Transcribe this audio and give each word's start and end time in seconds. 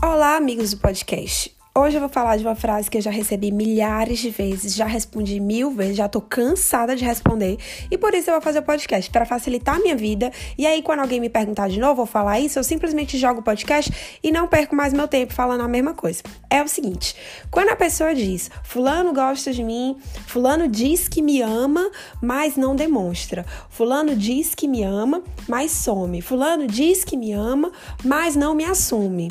Olá, 0.00 0.36
amigos 0.36 0.70
do 0.70 0.76
podcast. 0.76 1.52
Hoje 1.76 1.96
eu 1.96 2.00
vou 2.00 2.08
falar 2.08 2.36
de 2.36 2.44
uma 2.44 2.54
frase 2.54 2.88
que 2.88 2.98
eu 2.98 3.02
já 3.02 3.10
recebi 3.10 3.50
milhares 3.50 4.20
de 4.20 4.30
vezes, 4.30 4.72
já 4.76 4.84
respondi 4.84 5.40
mil 5.40 5.72
vezes, 5.72 5.96
já 5.96 6.08
tô 6.08 6.20
cansada 6.20 6.94
de 6.94 7.04
responder 7.04 7.58
e 7.90 7.98
por 7.98 8.14
isso 8.14 8.30
eu 8.30 8.34
vou 8.34 8.40
fazer 8.40 8.60
o 8.60 8.62
podcast 8.62 9.10
para 9.10 9.26
facilitar 9.26 9.74
a 9.74 9.80
minha 9.80 9.96
vida. 9.96 10.30
E 10.56 10.64
aí, 10.68 10.82
quando 10.82 11.00
alguém 11.00 11.20
me 11.20 11.28
perguntar 11.28 11.68
de 11.68 11.80
novo, 11.80 11.96
vou 11.96 12.06
falar 12.06 12.38
isso, 12.38 12.60
eu 12.60 12.64
simplesmente 12.64 13.18
jogo 13.18 13.40
o 13.40 13.42
podcast 13.42 13.92
e 14.22 14.30
não 14.30 14.46
perco 14.46 14.76
mais 14.76 14.92
meu 14.92 15.08
tempo 15.08 15.34
falando 15.34 15.62
a 15.62 15.68
mesma 15.68 15.94
coisa. 15.94 16.22
É 16.48 16.62
o 16.62 16.68
seguinte: 16.68 17.16
quando 17.50 17.70
a 17.70 17.76
pessoa 17.76 18.14
diz, 18.14 18.52
Fulano 18.62 19.12
gosta 19.12 19.52
de 19.52 19.64
mim, 19.64 19.96
Fulano 20.28 20.68
diz 20.68 21.08
que 21.08 21.20
me 21.20 21.42
ama, 21.42 21.90
mas 22.22 22.56
não 22.56 22.76
demonstra, 22.76 23.44
Fulano 23.68 24.14
diz 24.14 24.54
que 24.54 24.68
me 24.68 24.84
ama, 24.84 25.24
mas 25.48 25.72
some, 25.72 26.22
Fulano 26.22 26.68
diz 26.68 27.02
que 27.02 27.16
me 27.16 27.32
ama, 27.32 27.72
mas 28.04 28.36
não 28.36 28.54
me 28.54 28.64
assume 28.64 29.28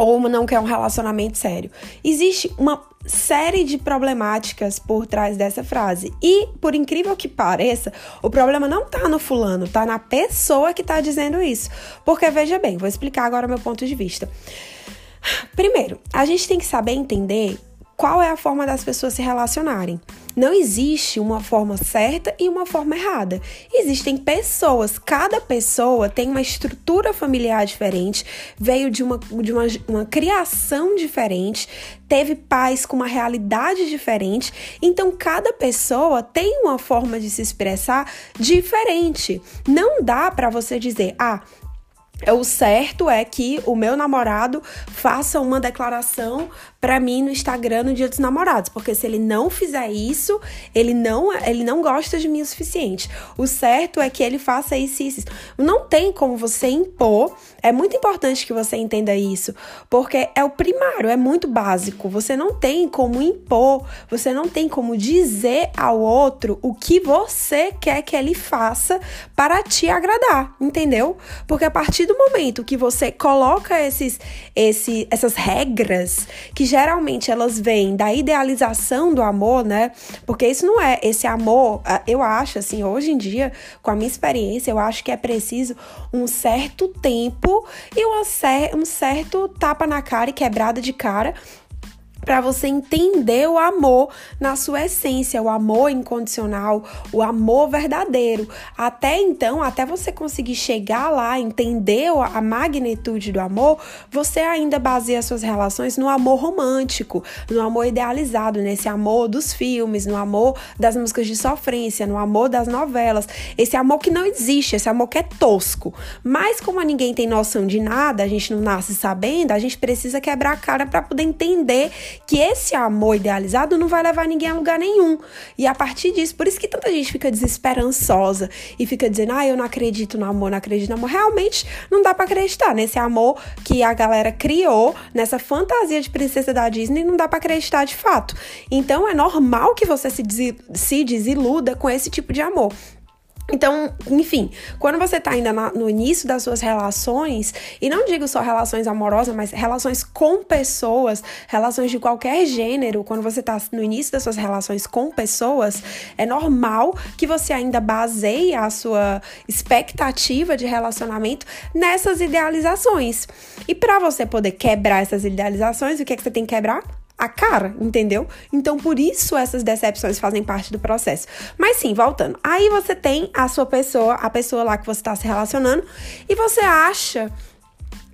ou 0.00 0.18
não 0.28 0.46
quer 0.46 0.58
um 0.58 0.64
relacionamento 0.64 1.36
sério. 1.36 1.70
Existe 2.02 2.52
uma 2.56 2.82
série 3.04 3.64
de 3.64 3.78
problemáticas 3.78 4.78
por 4.78 5.06
trás 5.06 5.36
dessa 5.36 5.62
frase. 5.62 6.12
E, 6.22 6.48
por 6.60 6.74
incrível 6.74 7.14
que 7.16 7.28
pareça, 7.28 7.92
o 8.22 8.30
problema 8.30 8.66
não 8.66 8.84
tá 8.84 9.08
no 9.08 9.18
fulano, 9.18 9.68
tá 9.68 9.84
na 9.84 9.98
pessoa 9.98 10.72
que 10.72 10.82
tá 10.82 11.00
dizendo 11.00 11.42
isso. 11.42 11.70
Porque, 12.04 12.30
veja 12.30 12.58
bem, 12.58 12.76
vou 12.76 12.88
explicar 12.88 13.24
agora 13.24 13.46
meu 13.46 13.58
ponto 13.58 13.86
de 13.86 13.94
vista. 13.94 14.28
Primeiro, 15.54 16.00
a 16.12 16.24
gente 16.24 16.48
tem 16.48 16.58
que 16.58 16.66
saber 16.66 16.92
entender 16.92 17.58
qual 17.96 18.22
é 18.22 18.30
a 18.30 18.36
forma 18.36 18.64
das 18.64 18.82
pessoas 18.82 19.12
se 19.12 19.20
relacionarem. 19.20 20.00
Não 20.40 20.54
existe 20.54 21.20
uma 21.20 21.38
forma 21.38 21.76
certa 21.76 22.34
e 22.38 22.48
uma 22.48 22.64
forma 22.64 22.96
errada. 22.96 23.42
Existem 23.74 24.16
pessoas, 24.16 24.98
cada 24.98 25.38
pessoa 25.38 26.08
tem 26.08 26.30
uma 26.30 26.40
estrutura 26.40 27.12
familiar 27.12 27.66
diferente, 27.66 28.24
veio 28.58 28.90
de 28.90 29.02
uma, 29.02 29.18
de 29.18 29.52
uma, 29.52 29.66
uma 29.86 30.06
criação 30.06 30.96
diferente, 30.96 31.68
teve 32.08 32.34
pais 32.34 32.86
com 32.86 32.96
uma 32.96 33.06
realidade 33.06 33.90
diferente, 33.90 34.50
então 34.80 35.12
cada 35.12 35.52
pessoa 35.52 36.22
tem 36.22 36.62
uma 36.62 36.78
forma 36.78 37.20
de 37.20 37.28
se 37.28 37.42
expressar 37.42 38.10
diferente. 38.38 39.42
Não 39.68 40.02
dá 40.02 40.30
para 40.30 40.48
você 40.48 40.78
dizer, 40.78 41.14
ah, 41.18 41.42
o 42.28 42.44
certo 42.44 43.08
é 43.08 43.24
que 43.24 43.62
o 43.64 43.74
meu 43.74 43.96
namorado 43.96 44.62
faça 44.88 45.40
uma 45.40 45.58
declaração 45.58 46.50
para 46.80 46.98
mim 46.98 47.22
no 47.22 47.30
Instagram 47.30 47.84
no 47.84 47.94
Dia 47.94 48.08
dos 48.08 48.18
Namorados, 48.18 48.70
porque 48.70 48.94
se 48.94 49.06
ele 49.06 49.18
não 49.18 49.50
fizer 49.50 49.90
isso, 49.90 50.40
ele 50.74 50.94
não 50.94 51.32
ele 51.32 51.62
não 51.62 51.82
gosta 51.82 52.18
de 52.18 52.28
mim 52.28 52.40
o 52.40 52.46
suficiente. 52.46 53.10
O 53.36 53.46
certo 53.46 54.00
é 54.00 54.08
que 54.08 54.22
ele 54.22 54.38
faça 54.38 54.76
isso 54.76 55.02
isso. 55.02 55.20
Não 55.58 55.86
tem 55.86 56.12
como 56.12 56.36
você 56.36 56.68
impor. 56.68 57.36
É 57.62 57.70
muito 57.70 57.96
importante 57.96 58.46
que 58.46 58.52
você 58.52 58.76
entenda 58.76 59.14
isso, 59.14 59.54
porque 59.90 60.30
é 60.34 60.42
o 60.42 60.50
primário, 60.50 61.10
é 61.10 61.16
muito 61.16 61.46
básico. 61.46 62.08
Você 62.08 62.34
não 62.34 62.54
tem 62.54 62.88
como 62.88 63.20
impor, 63.20 63.86
você 64.08 64.32
não 64.32 64.48
tem 64.48 64.68
como 64.68 64.96
dizer 64.96 65.70
ao 65.76 66.00
outro 66.00 66.58
o 66.62 66.74
que 66.74 67.00
você 67.00 67.72
quer 67.78 68.02
que 68.02 68.16
ele 68.16 68.34
faça 68.34 68.98
para 69.36 69.62
te 69.62 69.88
agradar, 69.88 70.54
entendeu? 70.60 71.18
Porque 71.46 71.64
a 71.64 71.70
partir 71.70 72.06
do 72.06 72.16
momento 72.16 72.64
que 72.64 72.76
você 72.76 73.12
coloca 73.12 73.78
esses, 73.78 74.18
esse, 74.56 75.06
essas 75.10 75.34
regras 75.34 76.26
que 76.54 76.69
geralmente 76.70 77.30
elas 77.30 77.58
vêm 77.58 77.96
da 77.96 78.14
idealização 78.14 79.12
do 79.12 79.22
amor, 79.22 79.64
né? 79.64 79.90
Porque 80.24 80.46
isso 80.46 80.64
não 80.64 80.80
é 80.80 81.00
esse 81.02 81.26
amor, 81.26 81.82
ah, 81.84 82.02
eu 82.06 82.22
acho 82.22 82.58
assim, 82.58 82.84
hoje 82.84 83.10
em 83.10 83.18
dia, 83.18 83.52
com 83.82 83.90
a 83.90 83.96
minha 83.96 84.06
experiência, 84.06 84.70
eu 84.70 84.78
acho 84.78 85.02
que 85.02 85.10
é 85.10 85.16
preciso 85.16 85.76
um 86.12 86.26
certo 86.26 86.88
tempo 86.88 87.66
e 87.96 88.06
um 88.74 88.84
certo 88.84 89.48
tapa 89.48 89.86
na 89.86 90.00
cara 90.00 90.30
e 90.30 90.32
quebrada 90.32 90.80
de 90.80 90.92
cara 90.92 91.34
para 92.24 92.40
você 92.40 92.66
entender 92.66 93.48
o 93.48 93.58
amor 93.58 94.10
na 94.38 94.56
sua 94.56 94.84
essência, 94.84 95.40
o 95.42 95.48
amor 95.48 95.90
incondicional, 95.90 96.84
o 97.12 97.22
amor 97.22 97.68
verdadeiro. 97.70 98.48
Até 98.76 99.18
então, 99.18 99.62
até 99.62 99.86
você 99.86 100.12
conseguir 100.12 100.54
chegar 100.54 101.10
lá, 101.10 101.38
entender 101.38 102.08
a 102.08 102.40
magnitude 102.40 103.32
do 103.32 103.40
amor, 103.40 103.78
você 104.10 104.40
ainda 104.40 104.78
baseia 104.78 105.22
suas 105.22 105.42
relações 105.42 105.96
no 105.96 106.08
amor 106.08 106.40
romântico, 106.40 107.24
no 107.50 107.60
amor 107.60 107.86
idealizado, 107.86 108.60
nesse 108.60 108.88
amor 108.88 109.28
dos 109.28 109.52
filmes, 109.52 110.06
no 110.06 110.16
amor 110.16 110.56
das 110.78 110.96
músicas 110.96 111.26
de 111.26 111.36
sofrência, 111.36 112.06
no 112.06 112.16
amor 112.16 112.48
das 112.48 112.68
novelas. 112.68 113.26
Esse 113.56 113.76
amor 113.76 113.98
que 113.98 114.10
não 114.10 114.24
existe, 114.24 114.76
esse 114.76 114.88
amor 114.88 115.08
que 115.08 115.18
é 115.18 115.22
tosco. 115.22 115.94
Mas 116.22 116.60
como 116.60 116.80
ninguém 116.82 117.14
tem 117.14 117.26
noção 117.26 117.66
de 117.66 117.80
nada, 117.80 118.22
a 118.22 118.28
gente 118.28 118.52
não 118.52 118.60
nasce 118.60 118.94
sabendo, 118.94 119.52
a 119.52 119.58
gente 119.58 119.78
precisa 119.78 120.20
quebrar 120.20 120.52
a 120.52 120.56
cara 120.56 120.86
para 120.86 121.02
poder 121.02 121.22
entender 121.22 121.90
que 122.26 122.38
esse 122.38 122.74
amor 122.74 123.16
idealizado 123.16 123.76
não 123.78 123.88
vai 123.88 124.02
levar 124.02 124.26
ninguém 124.26 124.48
a 124.48 124.54
lugar 124.54 124.78
nenhum. 124.78 125.18
E 125.56 125.66
a 125.66 125.74
partir 125.74 126.12
disso, 126.12 126.34
por 126.34 126.46
isso 126.46 126.58
que 126.58 126.68
tanta 126.68 126.90
gente 126.90 127.12
fica 127.12 127.30
desesperançosa 127.30 128.48
e 128.78 128.86
fica 128.86 129.08
dizendo: 129.08 129.32
"Ah, 129.32 129.46
eu 129.46 129.56
não 129.56 129.64
acredito 129.64 130.18
no 130.18 130.24
amor, 130.24 130.50
não 130.50 130.58
acredito 130.58 130.88
no 130.90 130.96
amor". 130.96 131.10
Realmente 131.10 131.66
não 131.90 132.02
dá 132.02 132.14
para 132.14 132.24
acreditar 132.24 132.74
nesse 132.74 132.98
amor 132.98 133.40
que 133.64 133.82
a 133.82 133.92
galera 133.92 134.32
criou, 134.32 134.94
nessa 135.14 135.38
fantasia 135.38 136.00
de 136.00 136.10
princesa 136.10 136.52
da 136.52 136.68
Disney, 136.68 137.04
não 137.04 137.16
dá 137.16 137.28
para 137.28 137.38
acreditar 137.38 137.84
de 137.84 137.96
fato. 137.96 138.34
Então 138.70 139.08
é 139.08 139.14
normal 139.14 139.74
que 139.74 139.86
você 139.86 140.10
se, 140.10 140.22
se 140.74 141.04
desiluda 141.04 141.74
com 141.74 141.88
esse 141.88 142.10
tipo 142.10 142.32
de 142.32 142.40
amor. 142.40 142.72
Então, 143.52 143.92
enfim, 144.08 144.50
quando 144.78 144.98
você 144.98 145.16
está 145.16 145.32
ainda 145.32 145.52
na, 145.52 145.72
no 145.72 145.88
início 145.90 146.26
das 146.26 146.42
suas 146.42 146.60
relações, 146.60 147.52
e 147.80 147.88
não 147.88 148.04
digo 148.04 148.26
só 148.28 148.40
relações 148.40 148.86
amorosas, 148.86 149.34
mas 149.34 149.50
relações 149.50 150.04
com 150.04 150.42
pessoas, 150.42 151.22
relações 151.48 151.90
de 151.90 151.98
qualquer 151.98 152.46
gênero, 152.46 153.02
quando 153.02 153.22
você 153.22 153.40
está 153.40 153.60
no 153.72 153.82
início 153.82 154.12
das 154.12 154.22
suas 154.22 154.36
relações 154.36 154.86
com 154.86 155.10
pessoas, 155.10 155.82
é 156.16 156.24
normal 156.24 156.96
que 157.16 157.26
você 157.26 157.52
ainda 157.52 157.80
baseie 157.80 158.54
a 158.54 158.70
sua 158.70 159.20
expectativa 159.48 160.56
de 160.56 160.66
relacionamento 160.66 161.46
nessas 161.74 162.20
idealizações. 162.20 163.26
E 163.66 163.74
para 163.74 163.98
você 163.98 164.24
poder 164.24 164.52
quebrar 164.52 165.02
essas 165.02 165.24
idealizações, 165.24 166.00
o 166.00 166.04
que, 166.04 166.12
é 166.12 166.16
que 166.16 166.22
você 166.22 166.30
tem 166.30 166.46
que 166.46 166.54
quebrar? 166.54 166.99
A 167.20 167.28
cara, 167.28 167.74
entendeu? 167.78 168.26
Então, 168.50 168.78
por 168.78 168.98
isso 168.98 169.36
essas 169.36 169.62
decepções 169.62 170.18
fazem 170.18 170.42
parte 170.42 170.72
do 170.72 170.78
processo. 170.78 171.26
Mas 171.58 171.76
sim, 171.76 171.92
voltando. 171.92 172.38
Aí 172.42 172.70
você 172.70 172.94
tem 172.94 173.30
a 173.34 173.46
sua 173.46 173.66
pessoa, 173.66 174.14
a 174.14 174.30
pessoa 174.30 174.64
lá 174.64 174.78
que 174.78 174.86
você 174.86 175.00
está 175.00 175.14
se 175.14 175.26
relacionando, 175.26 175.84
e 176.26 176.34
você 176.34 176.60
acha 176.60 177.30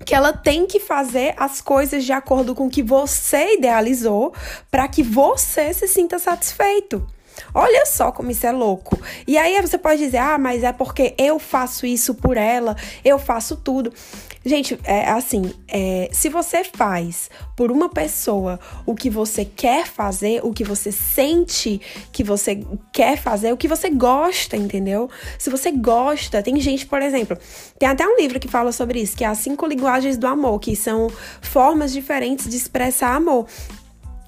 que 0.05 0.15
ela 0.15 0.33
tem 0.33 0.67
que 0.67 0.81
fazer 0.81 1.35
as 1.37 1.61
coisas 1.61 2.05
de 2.05 2.13
acordo 2.13 2.55
com 2.55 2.67
o 2.67 2.71
que 2.71 2.83
você 2.83 3.55
idealizou 3.55 4.35
para 4.71 4.89
que 4.89 5.03
você 5.03 5.73
se 5.73 5.87
sinta 5.87 6.19
satisfeito. 6.19 7.07
Olha 7.55 7.85
só 7.87 8.11
como 8.11 8.31
isso 8.31 8.47
é 8.47 8.53
louco. 8.53 8.99
E 9.27 9.39
aí 9.39 9.61
você 9.61 9.79
pode 9.79 9.99
dizer, 9.99 10.19
ah, 10.19 10.39
mas 10.39 10.63
é 10.63 10.73
porque 10.73 11.15
eu 11.19 11.39
faço 11.39 11.87
isso 11.87 12.15
por 12.15 12.37
ela, 12.37 12.77
eu 13.05 13.19
faço 13.19 13.57
tudo. 13.57 13.93
Gente, 14.47 14.79
é 14.85 15.11
assim, 15.11 15.53
é, 15.67 16.09
se 16.13 16.29
você 16.29 16.63
faz 16.63 17.29
por 17.57 17.73
uma 17.73 17.89
pessoa 17.89 18.61
o 18.87 18.95
que 18.95 19.11
você 19.11 19.45
quer 19.45 19.89
fazer, 19.89 20.41
o 20.45 20.53
que 20.53 20.63
você 20.63 20.93
sente 20.93 21.81
que 22.13 22.23
você 22.23 22.65
quer 22.93 23.19
fazer, 23.19 23.53
o 23.53 23.57
que 23.57 23.67
você 23.67 23.91
gosta, 23.91 24.57
entendeu? 24.57 25.11
Se 25.37 25.51
você 25.51 25.73
gosta, 25.73 26.45
tem 26.45 26.61
gente, 26.61 26.87
por 26.87 27.03
exemplo, 27.03 27.37
tem 27.77 27.89
até 27.89 28.07
um 28.07 28.17
livro 28.17 28.39
que 28.39 28.47
fala 28.47 28.71
sobre 28.71 29.01
isso, 29.01 29.17
que 29.17 29.25
é 29.25 29.27
as 29.27 29.39
cinco 29.39 29.67
linguagens 29.67 30.17
do 30.17 30.29
amor, 30.29 30.61
que 30.61 30.77
são 30.77 31.11
formas 31.43 31.93
diferentes 31.93 32.49
de 32.49 32.57
expressar 32.57 33.17
amor. 33.17 33.49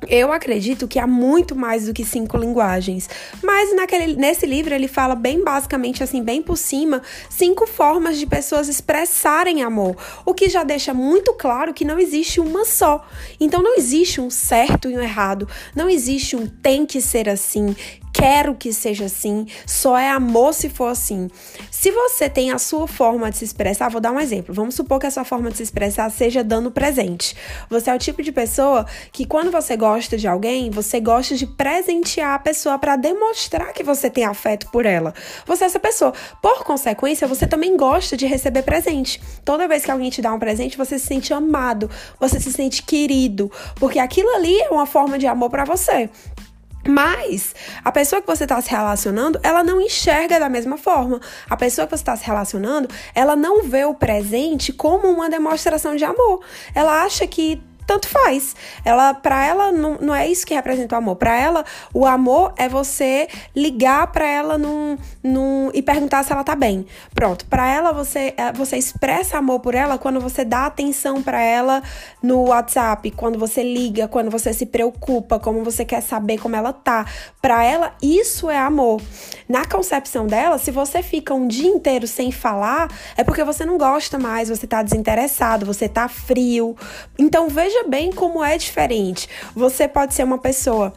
Eu 0.06 0.32
acredito 0.32 0.86
que 0.86 0.98
há 0.98 1.06
muito 1.06 1.56
mais 1.56 1.86
do 1.86 1.92
que 1.92 2.04
cinco 2.04 2.36
linguagens, 2.36 3.10
mas 3.42 3.74
naquele, 3.74 4.14
nesse 4.14 4.46
livro 4.46 4.72
ele 4.72 4.86
fala 4.86 5.16
bem 5.16 5.42
basicamente, 5.42 6.04
assim, 6.04 6.22
bem 6.22 6.40
por 6.40 6.56
cima, 6.56 7.02
cinco 7.28 7.66
formas 7.66 8.16
de 8.16 8.24
pessoas 8.24 8.68
expressarem 8.68 9.62
amor, 9.62 9.96
o 10.24 10.32
que 10.32 10.48
já 10.48 10.62
deixa 10.62 10.94
muito 10.94 11.34
claro 11.34 11.74
que 11.74 11.84
não 11.84 11.98
existe 11.98 12.38
uma 12.38 12.64
só. 12.64 13.04
Então 13.40 13.60
não 13.60 13.76
existe 13.76 14.20
um 14.20 14.30
certo 14.30 14.88
e 14.88 14.96
um 14.96 15.02
errado, 15.02 15.48
não 15.74 15.90
existe 15.90 16.36
um 16.36 16.46
tem 16.46 16.86
que 16.86 17.00
ser 17.00 17.28
assim, 17.28 17.74
quero 18.18 18.56
que 18.56 18.72
seja 18.72 19.04
assim, 19.04 19.46
só 19.64 19.96
é 19.96 20.10
amor 20.10 20.52
se 20.52 20.68
for 20.68 20.88
assim. 20.88 21.30
Se 21.70 21.92
você 21.92 22.28
tem 22.28 22.50
a 22.50 22.58
sua 22.58 22.88
forma 22.88 23.30
de 23.30 23.36
se 23.36 23.44
expressar, 23.44 23.88
vou 23.88 24.00
dar 24.00 24.10
um 24.10 24.18
exemplo. 24.18 24.52
Vamos 24.52 24.74
supor 24.74 24.98
que 24.98 25.06
a 25.06 25.10
sua 25.10 25.22
forma 25.22 25.52
de 25.52 25.58
se 25.58 25.62
expressar 25.62 26.10
seja 26.10 26.42
dando 26.42 26.68
presente. 26.68 27.36
Você 27.70 27.88
é 27.88 27.94
o 27.94 27.98
tipo 27.98 28.20
de 28.20 28.32
pessoa 28.32 28.84
que 29.12 29.24
quando 29.24 29.52
você 29.52 29.76
gosta 29.76 30.16
de 30.16 30.26
alguém, 30.26 30.68
você 30.68 30.98
gosta 30.98 31.36
de 31.36 31.46
presentear 31.46 32.34
a 32.34 32.38
pessoa 32.40 32.76
para 32.76 32.96
demonstrar 32.96 33.72
que 33.72 33.84
você 33.84 34.10
tem 34.10 34.24
afeto 34.24 34.68
por 34.72 34.84
ela. 34.84 35.14
Você 35.46 35.62
é 35.62 35.66
essa 35.68 35.78
pessoa. 35.78 36.12
Por 36.42 36.64
consequência, 36.64 37.28
você 37.28 37.46
também 37.46 37.76
gosta 37.76 38.16
de 38.16 38.26
receber 38.26 38.62
presente. 38.62 39.22
Toda 39.44 39.68
vez 39.68 39.84
que 39.84 39.92
alguém 39.92 40.10
te 40.10 40.20
dá 40.20 40.34
um 40.34 40.40
presente, 40.40 40.76
você 40.76 40.98
se 40.98 41.06
sente 41.06 41.32
amado, 41.32 41.88
você 42.18 42.40
se 42.40 42.52
sente 42.52 42.82
querido, 42.82 43.48
porque 43.76 44.00
aquilo 44.00 44.30
ali 44.34 44.60
é 44.60 44.70
uma 44.70 44.86
forma 44.86 45.20
de 45.20 45.26
amor 45.28 45.50
para 45.50 45.64
você. 45.64 46.10
Mas 46.88 47.54
a 47.84 47.92
pessoa 47.92 48.22
que 48.22 48.26
você 48.26 48.44
está 48.44 48.58
se 48.62 48.70
relacionando, 48.70 49.38
ela 49.42 49.62
não 49.62 49.78
enxerga 49.78 50.40
da 50.40 50.48
mesma 50.48 50.78
forma. 50.78 51.20
A 51.48 51.54
pessoa 51.54 51.86
que 51.86 51.90
você 51.90 52.00
está 52.00 52.16
se 52.16 52.24
relacionando, 52.24 52.88
ela 53.14 53.36
não 53.36 53.62
vê 53.62 53.84
o 53.84 53.94
presente 53.94 54.72
como 54.72 55.06
uma 55.06 55.28
demonstração 55.28 55.94
de 55.94 56.04
amor. 56.04 56.40
Ela 56.74 57.02
acha 57.04 57.26
que 57.26 57.62
tanto 57.88 58.06
faz. 58.06 58.54
Ela, 58.84 59.14
para 59.14 59.42
ela 59.46 59.72
não, 59.72 59.96
não 59.98 60.14
é 60.14 60.28
isso 60.28 60.46
que 60.46 60.52
representa 60.52 60.94
o 60.94 60.98
amor. 60.98 61.16
Para 61.16 61.34
ela, 61.34 61.64
o 61.94 62.04
amor 62.04 62.52
é 62.58 62.68
você 62.68 63.26
ligar 63.56 64.08
para 64.08 64.28
ela 64.28 64.58
num, 64.58 64.98
num, 65.24 65.70
e 65.72 65.80
perguntar 65.80 66.22
se 66.22 66.30
ela 66.30 66.44
tá 66.44 66.54
bem. 66.54 66.86
Pronto. 67.14 67.46
Para 67.46 67.66
ela 67.66 67.90
você 67.90 68.34
é, 68.36 68.52
você 68.52 68.76
expressa 68.76 69.38
amor 69.38 69.60
por 69.60 69.74
ela 69.74 69.96
quando 69.96 70.20
você 70.20 70.44
dá 70.44 70.66
atenção 70.66 71.22
para 71.22 71.40
ela 71.40 71.82
no 72.22 72.48
WhatsApp, 72.48 73.10
quando 73.12 73.38
você 73.38 73.62
liga, 73.62 74.06
quando 74.06 74.30
você 74.30 74.52
se 74.52 74.66
preocupa, 74.66 75.38
como 75.38 75.64
você 75.64 75.82
quer 75.82 76.02
saber 76.02 76.36
como 76.36 76.56
ela 76.56 76.74
tá. 76.74 77.06
Para 77.40 77.64
ela 77.64 77.94
isso 78.02 78.50
é 78.50 78.58
amor. 78.58 79.00
Na 79.48 79.64
concepção 79.64 80.26
dela, 80.26 80.58
se 80.58 80.70
você 80.70 81.02
fica 81.02 81.32
um 81.32 81.48
dia 81.48 81.70
inteiro 81.70 82.06
sem 82.06 82.30
falar, 82.30 82.90
é 83.16 83.24
porque 83.24 83.42
você 83.42 83.64
não 83.64 83.78
gosta 83.78 84.18
mais, 84.18 84.50
você 84.50 84.66
tá 84.66 84.82
desinteressado, 84.82 85.64
você 85.64 85.88
tá 85.88 86.06
frio. 86.06 86.76
Então 87.18 87.48
veja 87.48 87.77
veja 87.78 87.88
bem 87.88 88.10
como 88.10 88.42
é 88.42 88.56
diferente. 88.56 89.28
Você 89.54 89.86
pode 89.86 90.14
ser 90.14 90.24
uma 90.24 90.38
pessoa. 90.38 90.92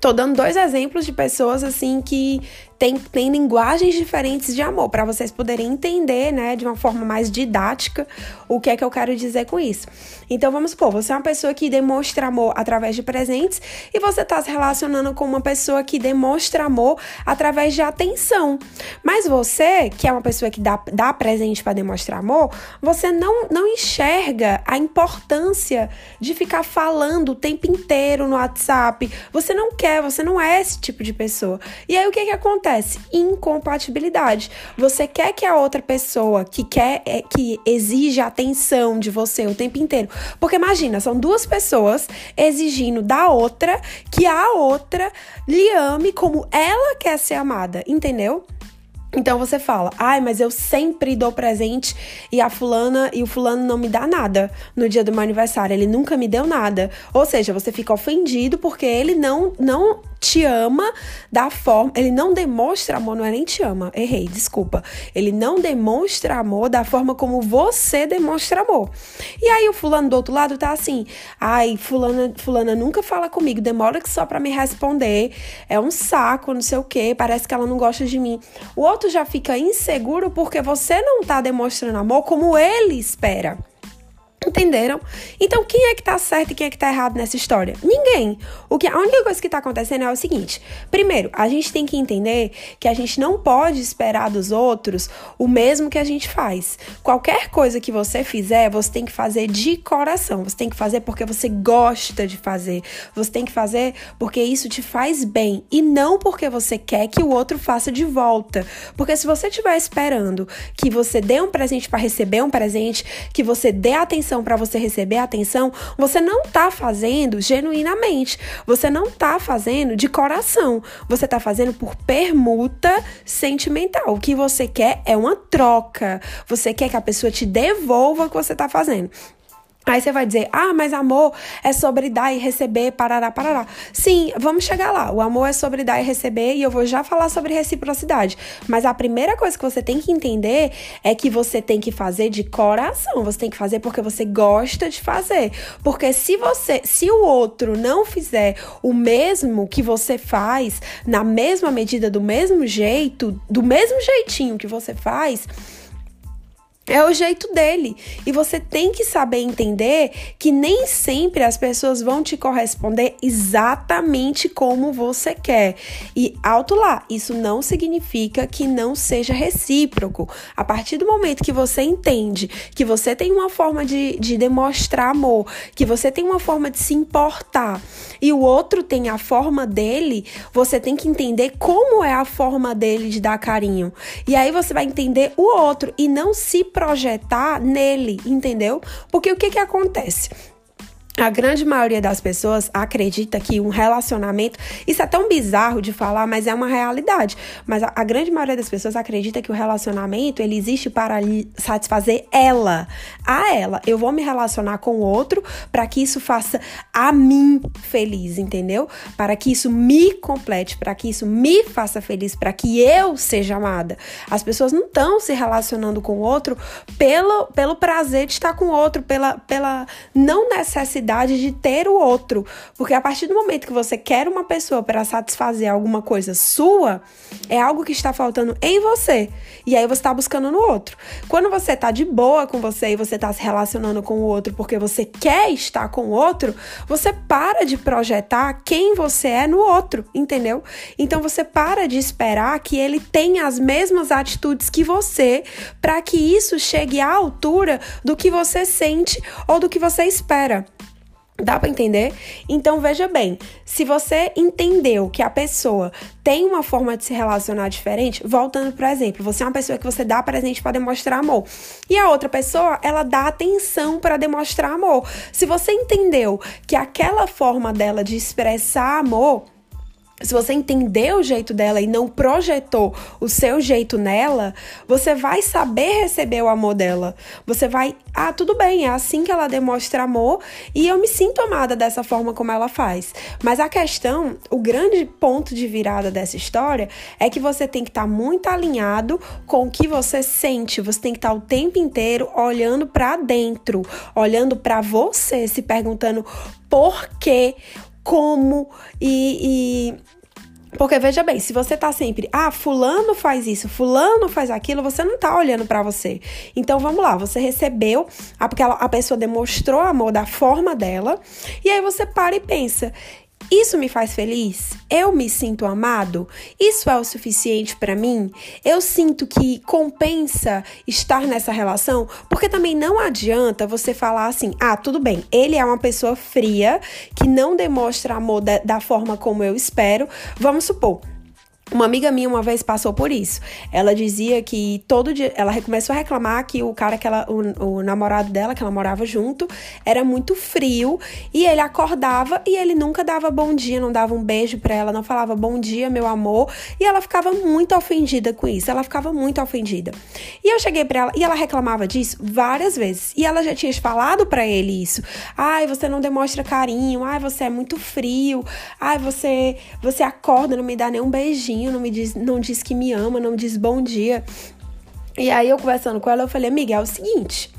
Tô 0.00 0.12
dando 0.12 0.36
dois 0.36 0.56
exemplos 0.56 1.04
de 1.04 1.12
pessoas 1.12 1.62
assim 1.62 2.00
que 2.00 2.40
tem, 2.80 2.96
tem 2.96 3.30
linguagens 3.30 3.94
diferentes 3.94 4.54
de 4.54 4.62
amor, 4.62 4.88
para 4.88 5.04
vocês 5.04 5.30
poderem 5.30 5.66
entender, 5.66 6.32
né, 6.32 6.56
de 6.56 6.64
uma 6.64 6.74
forma 6.74 7.04
mais 7.04 7.30
didática, 7.30 8.08
o 8.48 8.58
que 8.58 8.70
é 8.70 8.76
que 8.76 8.82
eu 8.82 8.90
quero 8.90 9.14
dizer 9.14 9.44
com 9.44 9.60
isso. 9.60 9.86
Então, 10.30 10.50
vamos 10.50 10.70
supor, 10.70 10.90
você 10.90 11.12
é 11.12 11.16
uma 11.16 11.20
pessoa 11.20 11.52
que 11.52 11.68
demonstra 11.68 12.28
amor 12.28 12.54
através 12.56 12.96
de 12.96 13.02
presentes 13.02 13.60
e 13.92 14.00
você 14.00 14.22
está 14.22 14.40
se 14.40 14.50
relacionando 14.50 15.12
com 15.12 15.26
uma 15.26 15.42
pessoa 15.42 15.84
que 15.84 15.98
demonstra 15.98 16.64
amor 16.64 16.98
através 17.26 17.74
de 17.74 17.82
atenção. 17.82 18.58
Mas 19.04 19.28
você, 19.28 19.90
que 19.90 20.08
é 20.08 20.12
uma 20.12 20.22
pessoa 20.22 20.50
que 20.50 20.60
dá, 20.60 20.82
dá 20.90 21.12
presente 21.12 21.62
para 21.62 21.74
demonstrar 21.74 22.20
amor, 22.20 22.50
você 22.80 23.12
não, 23.12 23.46
não 23.50 23.68
enxerga 23.68 24.62
a 24.66 24.78
importância 24.78 25.90
de 26.18 26.32
ficar 26.32 26.62
falando 26.62 27.32
o 27.32 27.34
tempo 27.34 27.70
inteiro 27.70 28.26
no 28.26 28.36
WhatsApp. 28.36 29.12
Você 29.30 29.52
não 29.52 29.72
quer, 29.72 30.00
você 30.00 30.22
não 30.22 30.40
é 30.40 30.62
esse 30.62 30.80
tipo 30.80 31.02
de 31.02 31.12
pessoa. 31.12 31.60
E 31.86 31.94
aí, 31.94 32.06
o 32.06 32.10
que 32.10 32.24
que 32.24 32.30
acontece? 32.30 32.69
Acontece? 32.70 33.00
Incompatibilidade. 33.12 34.50
Você 34.76 35.06
quer 35.06 35.32
que 35.32 35.44
a 35.44 35.56
outra 35.56 35.82
pessoa 35.82 36.44
que 36.44 36.62
quer 36.62 37.02
é, 37.04 37.22
que 37.22 37.58
exige 37.66 38.20
atenção 38.20 38.98
de 38.98 39.10
você 39.10 39.46
o 39.46 39.54
tempo 39.54 39.78
inteiro. 39.78 40.08
Porque 40.38 40.56
imagina, 40.56 41.00
são 41.00 41.18
duas 41.18 41.44
pessoas 41.44 42.08
exigindo 42.36 43.02
da 43.02 43.28
outra 43.28 43.80
que 44.10 44.26
a 44.26 44.52
outra 44.52 45.12
lhe 45.46 45.70
ame 45.70 46.12
como 46.12 46.46
ela 46.50 46.96
quer 46.96 47.18
ser 47.18 47.34
amada, 47.34 47.82
entendeu? 47.86 48.44
Então 49.16 49.38
você 49.40 49.58
fala, 49.58 49.90
ai, 49.98 50.20
mas 50.20 50.38
eu 50.38 50.52
sempre 50.52 51.16
dou 51.16 51.32
presente 51.32 51.96
e 52.30 52.40
a 52.40 52.48
fulana 52.48 53.10
e 53.12 53.24
o 53.24 53.26
fulano 53.26 53.64
não 53.64 53.76
me 53.76 53.88
dá 53.88 54.06
nada 54.06 54.52
no 54.76 54.88
dia 54.88 55.02
do 55.02 55.10
meu 55.10 55.20
aniversário, 55.20 55.74
ele 55.74 55.86
nunca 55.86 56.16
me 56.16 56.28
deu 56.28 56.46
nada. 56.46 56.90
Ou 57.12 57.26
seja, 57.26 57.52
você 57.52 57.72
fica 57.72 57.92
ofendido 57.92 58.56
porque 58.56 58.86
ele 58.86 59.16
não 59.16 59.52
não 59.58 60.00
te 60.20 60.44
ama 60.44 60.92
da 61.32 61.50
forma. 61.50 61.90
Ele 61.96 62.10
não 62.10 62.34
demonstra 62.34 62.98
amor, 62.98 63.16
não 63.16 63.24
é 63.24 63.30
nem 63.30 63.44
te 63.44 63.62
ama. 63.62 63.90
Errei, 63.94 64.28
desculpa. 64.28 64.84
Ele 65.14 65.32
não 65.32 65.58
demonstra 65.58 66.36
amor 66.36 66.68
da 66.68 66.84
forma 66.84 67.14
como 67.14 67.40
você 67.40 68.06
demonstra 68.06 68.60
amor. 68.60 68.90
E 69.40 69.48
aí 69.48 69.68
o 69.68 69.72
fulano 69.72 70.10
do 70.10 70.16
outro 70.16 70.34
lado 70.34 70.58
tá 70.58 70.72
assim: 70.72 71.06
ai, 71.40 71.76
fulana, 71.78 72.32
fulana 72.36 72.74
nunca 72.74 73.02
fala 73.02 73.28
comigo, 73.30 73.60
demora 73.60 74.00
que 74.00 74.10
só 74.10 74.26
para 74.26 74.38
me 74.38 74.50
responder. 74.50 75.32
É 75.68 75.80
um 75.80 75.90
saco, 75.90 76.52
não 76.52 76.62
sei 76.62 76.78
o 76.78 76.84
quê, 76.84 77.14
parece 77.16 77.48
que 77.48 77.54
ela 77.54 77.66
não 77.66 77.78
gosta 77.78 78.04
de 78.04 78.18
mim. 78.18 78.38
O 78.76 78.82
outro 78.82 79.08
já 79.08 79.24
fica 79.24 79.56
inseguro 79.56 80.30
porque 80.30 80.60
você 80.60 81.00
não 81.00 81.22
tá 81.22 81.40
demonstrando 81.40 81.96
amor 81.98 82.22
como 82.24 82.58
ele 82.58 82.98
espera. 82.98 83.69
Entenderam? 84.50 85.00
Então, 85.38 85.64
quem 85.64 85.90
é 85.90 85.94
que 85.94 86.02
tá 86.02 86.18
certo 86.18 86.50
e 86.50 86.54
quem 86.56 86.66
é 86.66 86.70
que 86.70 86.76
tá 86.76 86.90
errado 86.90 87.14
nessa 87.14 87.36
história? 87.36 87.76
Ninguém. 87.84 88.36
O 88.68 88.78
que 88.78 88.88
a 88.88 88.98
única 88.98 89.22
coisa 89.22 89.40
que 89.40 89.48
tá 89.48 89.58
acontecendo 89.58 90.02
é 90.02 90.10
o 90.10 90.16
seguinte: 90.16 90.60
primeiro, 90.90 91.30
a 91.32 91.48
gente 91.48 91.72
tem 91.72 91.86
que 91.86 91.96
entender 91.96 92.50
que 92.80 92.88
a 92.88 92.94
gente 92.94 93.20
não 93.20 93.38
pode 93.38 93.80
esperar 93.80 94.28
dos 94.28 94.50
outros 94.50 95.08
o 95.38 95.46
mesmo 95.46 95.88
que 95.88 95.98
a 95.98 96.02
gente 96.02 96.28
faz. 96.28 96.80
Qualquer 97.00 97.48
coisa 97.48 97.80
que 97.80 97.92
você 97.92 98.24
fizer, 98.24 98.68
você 98.68 98.90
tem 98.90 99.04
que 99.04 99.12
fazer 99.12 99.46
de 99.46 99.76
coração. 99.76 100.42
Você 100.42 100.56
tem 100.56 100.68
que 100.68 100.74
fazer 100.74 101.00
porque 101.02 101.24
você 101.24 101.48
gosta 101.48 102.26
de 102.26 102.36
fazer. 102.36 102.82
Você 103.14 103.30
tem 103.30 103.44
que 103.44 103.52
fazer 103.52 103.94
porque 104.18 104.42
isso 104.42 104.68
te 104.68 104.82
faz 104.82 105.24
bem 105.24 105.64
e 105.70 105.80
não 105.80 106.18
porque 106.18 106.50
você 106.50 106.76
quer 106.76 107.06
que 107.06 107.22
o 107.22 107.28
outro 107.28 107.56
faça 107.56 107.92
de 107.92 108.04
volta. 108.04 108.66
Porque 108.96 109.16
se 109.16 109.28
você 109.28 109.46
estiver 109.46 109.76
esperando 109.76 110.48
que 110.76 110.90
você 110.90 111.20
dê 111.20 111.40
um 111.40 111.52
presente 111.52 111.88
para 111.88 112.00
receber 112.00 112.42
um 112.42 112.50
presente, 112.50 113.04
que 113.32 113.44
você 113.44 113.70
dê 113.70 113.92
atenção 113.92 114.39
atenção 114.40 114.44
para 114.44 114.56
você 114.56 114.78
receber 114.78 115.18
atenção, 115.18 115.72
você 115.96 116.20
não 116.20 116.42
tá 116.42 116.70
fazendo 116.70 117.40
genuinamente. 117.40 118.38
Você 118.66 118.90
não 118.90 119.10
tá 119.10 119.38
fazendo 119.38 119.94
de 119.94 120.08
coração. 120.08 120.82
Você 121.08 121.28
tá 121.28 121.38
fazendo 121.38 121.72
por 121.72 121.94
permuta 121.94 122.92
sentimental. 123.24 124.14
O 124.14 124.20
que 124.20 124.34
você 124.34 124.66
quer 124.66 125.02
é 125.04 125.16
uma 125.16 125.36
troca. 125.36 126.20
Você 126.46 126.74
quer 126.74 126.88
que 126.88 126.96
a 126.96 127.00
pessoa 127.00 127.30
te 127.30 127.46
devolva 127.46 128.26
o 128.26 128.28
que 128.28 128.36
você 128.36 128.54
tá 128.54 128.68
fazendo. 128.68 129.10
Aí 129.90 130.00
você 130.00 130.12
vai 130.12 130.24
dizer, 130.24 130.48
ah, 130.52 130.72
mas 130.72 130.92
amor 130.92 131.32
é 131.64 131.72
sobre 131.72 132.08
dar 132.08 132.32
e 132.32 132.38
receber, 132.38 132.92
parará, 132.92 133.28
parará. 133.28 133.66
Sim, 133.92 134.32
vamos 134.38 134.62
chegar 134.62 134.92
lá. 134.92 135.10
O 135.10 135.20
amor 135.20 135.48
é 135.48 135.52
sobre 135.52 135.82
dar 135.82 136.00
e 136.00 136.04
receber 136.04 136.54
e 136.54 136.62
eu 136.62 136.70
vou 136.70 136.86
já 136.86 137.02
falar 137.02 137.28
sobre 137.28 137.52
reciprocidade. 137.54 138.38
Mas 138.68 138.84
a 138.84 138.94
primeira 138.94 139.36
coisa 139.36 139.58
que 139.58 139.64
você 139.64 139.82
tem 139.82 139.98
que 139.98 140.12
entender 140.12 140.70
é 141.02 141.12
que 141.12 141.28
você 141.28 141.60
tem 141.60 141.80
que 141.80 141.90
fazer 141.90 142.30
de 142.30 142.44
coração. 142.44 143.24
Você 143.24 143.36
tem 143.36 143.50
que 143.50 143.56
fazer 143.56 143.80
porque 143.80 144.00
você 144.00 144.24
gosta 144.24 144.88
de 144.88 145.00
fazer. 145.00 145.50
Porque 145.82 146.12
se 146.12 146.36
você, 146.36 146.82
se 146.84 147.10
o 147.10 147.24
outro 147.24 147.76
não 147.76 148.06
fizer 148.06 148.54
o 148.84 148.94
mesmo 148.94 149.66
que 149.66 149.82
você 149.82 150.16
faz, 150.16 150.80
na 151.04 151.24
mesma 151.24 151.72
medida, 151.72 152.08
do 152.08 152.20
mesmo 152.20 152.64
jeito, 152.64 153.40
do 153.50 153.60
mesmo 153.60 154.00
jeitinho 154.00 154.56
que 154.56 154.68
você 154.68 154.94
faz, 154.94 155.48
é 156.90 157.04
o 157.04 157.12
jeito 157.12 157.52
dele. 157.54 157.96
E 158.26 158.32
você 158.32 158.58
tem 158.58 158.90
que 158.90 159.04
saber 159.04 159.38
entender 159.38 160.10
que 160.38 160.50
nem 160.50 160.86
sempre 160.86 161.44
as 161.44 161.56
pessoas 161.56 162.02
vão 162.02 162.22
te 162.22 162.36
corresponder 162.36 163.16
exatamente 163.22 164.48
como 164.48 164.92
você 164.92 165.34
quer. 165.34 165.76
E 166.16 166.36
alto 166.42 166.74
lá, 166.74 167.04
isso 167.08 167.32
não 167.32 167.62
significa 167.62 168.46
que 168.46 168.66
não 168.66 168.94
seja 168.94 169.32
recíproco. 169.32 170.28
A 170.56 170.64
partir 170.64 170.98
do 170.98 171.06
momento 171.06 171.44
que 171.44 171.52
você 171.52 171.82
entende 171.82 172.48
que 172.74 172.84
você 172.84 173.14
tem 173.14 173.30
uma 173.30 173.48
forma 173.48 173.84
de, 173.84 174.18
de 174.18 174.36
demonstrar 174.36 175.10
amor, 175.10 175.46
que 175.74 175.86
você 175.86 176.10
tem 176.10 176.24
uma 176.24 176.40
forma 176.40 176.70
de 176.70 176.78
se 176.78 176.92
importar 176.92 177.80
e 178.20 178.32
o 178.32 178.40
outro 178.40 178.82
tem 178.82 179.08
a 179.08 179.16
forma 179.16 179.66
dele, 179.66 180.26
você 180.52 180.80
tem 180.80 180.96
que 180.96 181.08
entender 181.08 181.52
como 181.58 182.02
é 182.02 182.12
a 182.12 182.24
forma 182.24 182.74
dele 182.74 183.08
de 183.08 183.20
dar 183.20 183.38
carinho. 183.38 183.92
E 184.26 184.34
aí 184.34 184.50
você 184.50 184.74
vai 184.74 184.84
entender 184.84 185.32
o 185.36 185.42
outro 185.42 185.94
e 185.96 186.08
não 186.08 186.34
se 186.34 186.64
projetar 186.80 187.60
nele, 187.60 188.18
entendeu? 188.24 188.80
Porque 189.12 189.30
o 189.30 189.36
que 189.36 189.50
que 189.50 189.58
acontece? 189.58 190.30
A 191.20 191.28
grande 191.28 191.66
maioria 191.66 192.00
das 192.00 192.18
pessoas 192.18 192.70
acredita 192.72 193.38
que 193.38 193.60
um 193.60 193.68
relacionamento. 193.68 194.58
Isso 194.86 195.02
é 195.02 195.06
tão 195.06 195.28
bizarro 195.28 195.82
de 195.82 195.92
falar, 195.92 196.26
mas 196.26 196.46
é 196.46 196.54
uma 196.54 196.66
realidade. 196.66 197.36
Mas 197.66 197.82
a, 197.82 197.92
a 197.94 198.02
grande 198.04 198.30
maioria 198.30 198.56
das 198.56 198.70
pessoas 198.70 198.96
acredita 198.96 199.42
que 199.42 199.52
o 199.52 199.54
relacionamento 199.54 200.40
ele 200.40 200.56
existe 200.56 200.88
para 200.88 201.16
satisfazer 201.58 202.24
ela. 202.32 202.88
A 203.26 203.54
ela. 203.54 203.82
Eu 203.86 203.98
vou 203.98 204.10
me 204.12 204.22
relacionar 204.22 204.78
com 204.78 204.92
o 204.92 205.00
outro 205.00 205.44
para 205.70 205.86
que 205.86 206.02
isso 206.02 206.20
faça 206.20 206.58
a 206.90 207.12
mim 207.12 207.60
feliz, 207.82 208.38
entendeu? 208.38 208.88
Para 209.14 209.36
que 209.36 209.52
isso 209.52 209.70
me 209.70 210.14
complete, 210.14 210.78
para 210.78 210.94
que 210.94 211.10
isso 211.10 211.26
me 211.26 211.64
faça 211.64 212.00
feliz, 212.00 212.34
para 212.34 212.50
que 212.50 212.80
eu 212.80 213.14
seja 213.18 213.56
amada. 213.56 213.98
As 214.30 214.42
pessoas 214.42 214.72
não 214.72 214.86
estão 214.86 215.20
se 215.20 215.34
relacionando 215.34 216.00
com 216.00 216.14
o 216.14 216.20
outro 216.20 216.56
pelo, 216.96 217.48
pelo 217.48 217.76
prazer 217.76 218.24
de 218.24 218.32
estar 218.32 218.54
com 218.54 218.68
o 218.68 218.72
outro, 218.72 219.02
pela, 219.02 219.36
pela 219.36 219.86
não 220.14 220.48
necessidade 220.48 221.09
necessidade 221.10 221.40
de 221.40 221.52
ter 221.52 221.88
o 221.88 221.94
outro. 221.94 222.46
Porque 222.76 222.94
a 222.94 223.00
partir 223.00 223.26
do 223.26 223.34
momento 223.34 223.66
que 223.66 223.72
você 223.72 223.98
quer 223.98 224.28
uma 224.28 224.44
pessoa 224.44 224.82
para 224.82 225.04
satisfazer 225.04 225.70
alguma 225.70 226.00
coisa 226.00 226.34
sua, 226.34 227.02
é 227.48 227.60
algo 227.60 227.84
que 227.84 227.92
está 227.92 228.12
faltando 228.12 228.56
em 228.62 228.80
você. 228.80 229.28
E 229.66 229.76
aí 229.76 229.86
você 229.86 230.00
está 230.00 230.14
buscando 230.14 230.50
no 230.50 230.58
outro. 230.58 230.96
Quando 231.28 231.50
você 231.50 231.72
está 231.72 231.90
de 231.90 232.04
boa 232.04 232.46
com 232.46 232.60
você 232.60 232.90
e 232.90 232.96
você 232.96 233.16
está 233.16 233.32
se 233.32 233.42
relacionando 233.42 234.02
com 234.02 234.14
o 234.14 234.22
outro 234.22 234.54
porque 234.54 234.78
você 234.78 235.04
quer 235.04 235.50
estar 235.50 235.88
com 235.88 236.02
o 236.02 236.10
outro, 236.10 236.54
você 236.86 237.12
para 237.12 237.64
de 237.64 237.76
projetar 237.76 238.62
quem 238.64 238.94
você 238.94 239.28
é 239.28 239.46
no 239.46 239.58
outro, 239.58 240.04
entendeu? 240.14 240.62
Então 240.98 241.20
você 241.20 241.44
para 241.44 241.86
de 241.86 241.98
esperar 241.98 242.58
que 242.60 242.78
ele 242.78 243.00
tenha 243.00 243.46
as 243.46 243.58
mesmas 243.58 244.10
atitudes 244.10 244.70
que 244.70 244.84
você 244.84 245.44
para 245.80 246.00
que 246.02 246.16
isso 246.16 246.58
chegue 246.58 247.00
à 247.00 247.10
altura 247.12 247.80
do 248.04 248.16
que 248.16 248.30
você 248.30 248.64
sente 248.64 249.20
ou 249.46 249.58
do 249.58 249.68
que 249.68 249.78
você 249.78 250.04
espera. 250.04 250.64
Dá 251.42 251.58
para 251.58 251.68
entender? 251.68 252.12
Então 252.48 252.80
veja 252.80 253.08
bem, 253.08 253.38
se 253.64 253.84
você 253.84 254.32
entendeu 254.36 255.08
que 255.08 255.22
a 255.22 255.30
pessoa 255.30 255.92
tem 256.22 256.46
uma 256.46 256.62
forma 256.62 256.96
de 256.96 257.04
se 257.04 257.14
relacionar 257.14 257.68
diferente, 257.68 258.22
voltando 258.26 258.72
para 258.72 258.92
exemplo, 258.92 259.24
você 259.24 259.42
é 259.42 259.46
uma 259.46 259.52
pessoa 259.52 259.78
que 259.78 259.84
você 259.84 260.04
dá 260.04 260.22
presente 260.22 260.62
para 260.62 260.72
demonstrar 260.72 261.18
amor, 261.18 261.44
e 261.88 261.98
a 261.98 262.08
outra 262.10 262.28
pessoa, 262.28 262.78
ela 262.82 263.02
dá 263.02 263.26
atenção 263.26 263.98
para 263.98 264.16
demonstrar 264.16 264.72
amor. 264.72 265.08
Se 265.32 265.46
você 265.46 265.72
entendeu 265.72 266.40
que 266.66 266.76
aquela 266.76 267.26
forma 267.26 267.72
dela 267.72 268.04
de 268.04 268.16
expressar 268.16 268.98
amor 268.98 269.44
se 270.22 270.34
você 270.34 270.52
entendeu 270.52 271.18
o 271.18 271.22
jeito 271.22 271.54
dela 271.54 271.80
e 271.80 271.86
não 271.86 272.06
projetou 272.06 272.94
o 273.18 273.28
seu 273.28 273.60
jeito 273.60 273.96
nela, 273.96 274.54
você 274.86 275.14
vai 275.14 275.40
saber 275.40 276.02
receber 276.02 276.42
o 276.42 276.48
amor 276.48 276.74
dela. 276.74 277.14
Você 277.46 277.66
vai, 277.66 277.96
ah, 278.14 278.32
tudo 278.32 278.54
bem, 278.54 278.84
é 278.84 278.90
assim 278.90 279.24
que 279.24 279.32
ela 279.32 279.48
demonstra 279.48 280.02
amor 280.02 280.40
e 280.74 280.86
eu 280.86 280.98
me 280.98 281.08
sinto 281.08 281.40
amada 281.40 281.74
dessa 281.74 282.04
forma 282.04 282.34
como 282.34 282.52
ela 282.52 282.68
faz. 282.68 283.14
Mas 283.42 283.58
a 283.58 283.68
questão, 283.68 284.36
o 284.50 284.58
grande 284.58 285.06
ponto 285.06 285.54
de 285.54 285.66
virada 285.66 286.10
dessa 286.10 286.36
história 286.36 286.88
é 287.18 287.30
que 287.30 287.40
você 287.40 287.66
tem 287.66 287.82
que 287.82 287.90
estar 287.90 288.02
tá 288.02 288.06
muito 288.06 288.48
alinhado 288.48 289.18
com 289.46 289.66
o 289.66 289.70
que 289.70 289.88
você 289.88 290.22
sente. 290.22 290.82
Você 290.82 291.00
tem 291.00 291.12
que 291.12 291.18
estar 291.18 291.30
tá 291.30 291.34
o 291.34 291.40
tempo 291.40 291.78
inteiro 291.78 292.28
olhando 292.36 292.86
para 292.86 293.16
dentro, 293.16 293.82
olhando 294.14 294.54
para 294.54 294.82
você, 294.82 295.48
se 295.48 295.62
perguntando 295.62 296.24
por 296.68 297.08
quê, 297.18 297.56
como 298.10 298.68
e, 299.00 299.94
e 299.94 300.76
porque 300.76 300.98
veja 300.98 301.22
bem, 301.22 301.38
se 301.38 301.52
você 301.52 301.76
tá 301.76 301.92
sempre, 301.92 302.28
ah, 302.32 302.50
fulano 302.50 303.14
faz 303.14 303.46
isso, 303.46 303.68
fulano 303.68 304.28
faz 304.28 304.50
aquilo, 304.50 304.82
você 304.82 305.04
não 305.04 305.16
tá 305.16 305.36
olhando 305.36 305.64
para 305.64 305.82
você. 305.82 306.20
Então 306.56 306.80
vamos 306.80 307.00
lá, 307.02 307.16
você 307.16 307.38
recebeu, 307.38 308.08
porque 308.48 308.62
a 308.62 308.88
pessoa 308.88 309.16
demonstrou 309.18 309.80
amor 309.80 310.10
da 310.10 310.26
forma 310.26 310.74
dela, 310.74 311.20
e 311.64 311.70
aí 311.70 311.80
você 311.80 312.04
para 312.04 312.34
e 312.34 312.40
pensa, 312.40 312.92
isso 313.50 313.76
me 313.76 313.88
faz 313.88 314.14
feliz? 314.14 314.70
Eu 314.88 315.12
me 315.12 315.28
sinto 315.28 315.66
amado? 315.66 316.28
Isso 316.58 316.88
é 316.88 316.96
o 316.96 317.04
suficiente 317.04 317.74
para 317.76 317.96
mim? 317.96 318.30
Eu 318.64 318.80
sinto 318.80 319.26
que 319.26 319.58
compensa 319.60 320.62
estar 320.86 321.22
nessa 321.22 321.50
relação? 321.50 322.08
Porque 322.28 322.48
também 322.48 322.76
não 322.76 322.98
adianta 322.98 323.66
você 323.66 323.92
falar 323.92 324.26
assim: 324.26 324.52
ah, 324.60 324.76
tudo 324.76 325.00
bem, 325.00 325.24
ele 325.32 325.56
é 325.56 325.64
uma 325.64 325.78
pessoa 325.78 326.14
fria, 326.14 326.80
que 327.14 327.26
não 327.26 327.56
demonstra 327.56 328.14
amor 328.14 328.40
da, 328.40 328.58
da 328.58 328.80
forma 328.80 329.16
como 329.16 329.42
eu 329.42 329.56
espero. 329.56 330.08
Vamos 330.38 330.64
supor. 330.64 331.00
Uma 331.72 331.84
amiga 331.84 332.10
minha 332.10 332.28
uma 332.28 332.42
vez 332.42 332.64
passou 332.64 332.92
por 332.92 333.12
isso. 333.12 333.40
Ela 333.72 333.94
dizia 333.94 334.42
que 334.42 334.82
todo 334.88 335.14
dia. 335.14 335.32
Ela 335.36 335.60
começou 335.62 335.94
a 335.94 335.98
reclamar 335.98 336.44
que 336.44 336.62
o 336.64 336.74
cara 336.74 336.98
que 336.98 337.06
ela. 337.06 337.24
O, 337.28 337.64
o, 337.64 337.82
namorado 337.82 338.30
dela, 338.32 338.56
que 338.56 338.62
ela 338.62 338.72
morava 338.72 339.06
junto, 339.06 339.46
era 339.84 340.02
muito 340.02 340.34
frio. 340.34 340.98
E 341.32 341.46
ele 341.46 341.60
acordava 341.60 342.42
e 342.44 342.56
ele 342.56 342.74
nunca 342.74 343.04
dava 343.04 343.30
bom 343.30 343.54
dia, 343.54 343.80
não 343.80 343.92
dava 343.92 344.14
um 344.14 344.22
beijo 344.22 344.58
pra 344.58 344.74
ela, 344.74 344.92
não 344.92 345.04
falava 345.04 345.36
bom 345.36 345.60
dia, 345.60 345.88
meu 345.88 346.08
amor. 346.08 346.52
E 346.80 346.84
ela 346.84 347.00
ficava 347.00 347.30
muito 347.32 347.74
ofendida 347.76 348.32
com 348.32 348.48
isso. 348.48 348.68
Ela 348.68 348.82
ficava 348.82 349.12
muito 349.12 349.40
ofendida. 349.40 349.92
E 350.42 350.52
eu 350.52 350.58
cheguei 350.58 350.84
pra 350.84 351.00
ela 351.00 351.12
e 351.14 351.22
ela 351.22 351.34
reclamava 351.34 351.86
disso 351.86 352.16
várias 352.20 352.76
vezes. 352.76 353.12
E 353.16 353.24
ela 353.24 353.44
já 353.44 353.54
tinha 353.54 353.72
falado 353.74 354.26
para 354.26 354.44
ele 354.44 354.82
isso. 354.82 355.02
Ai, 355.36 355.68
você 355.68 355.88
não 355.88 356.00
demonstra 356.00 356.42
carinho. 356.42 357.04
Ai, 357.04 357.20
você 357.20 357.44
é 357.44 357.50
muito 357.50 357.78
frio. 357.78 358.44
Ai, 358.80 358.98
você, 358.98 359.56
você 359.80 360.02
acorda, 360.02 360.56
não 360.56 360.64
me 360.64 360.74
dá 360.74 360.90
nem 360.90 361.00
um 361.00 361.08
beijinho 361.08 361.59
não 361.68 361.80
me 361.80 361.90
diz, 361.90 362.14
não 362.14 362.38
diz 362.38 362.62
que 362.62 362.74
me 362.74 362.92
ama, 362.92 363.18
não 363.18 363.34
diz 363.34 363.56
bom 363.56 363.82
dia. 363.82 364.24
E 365.18 365.30
aí 365.30 365.48
eu 365.48 365.58
conversando 365.58 366.00
com 366.00 366.08
ela, 366.08 366.22
eu 366.22 366.28
falei, 366.28 366.48
amiga, 366.48 366.74
é 366.74 366.80
o 366.80 366.86
seguinte. 366.86 367.52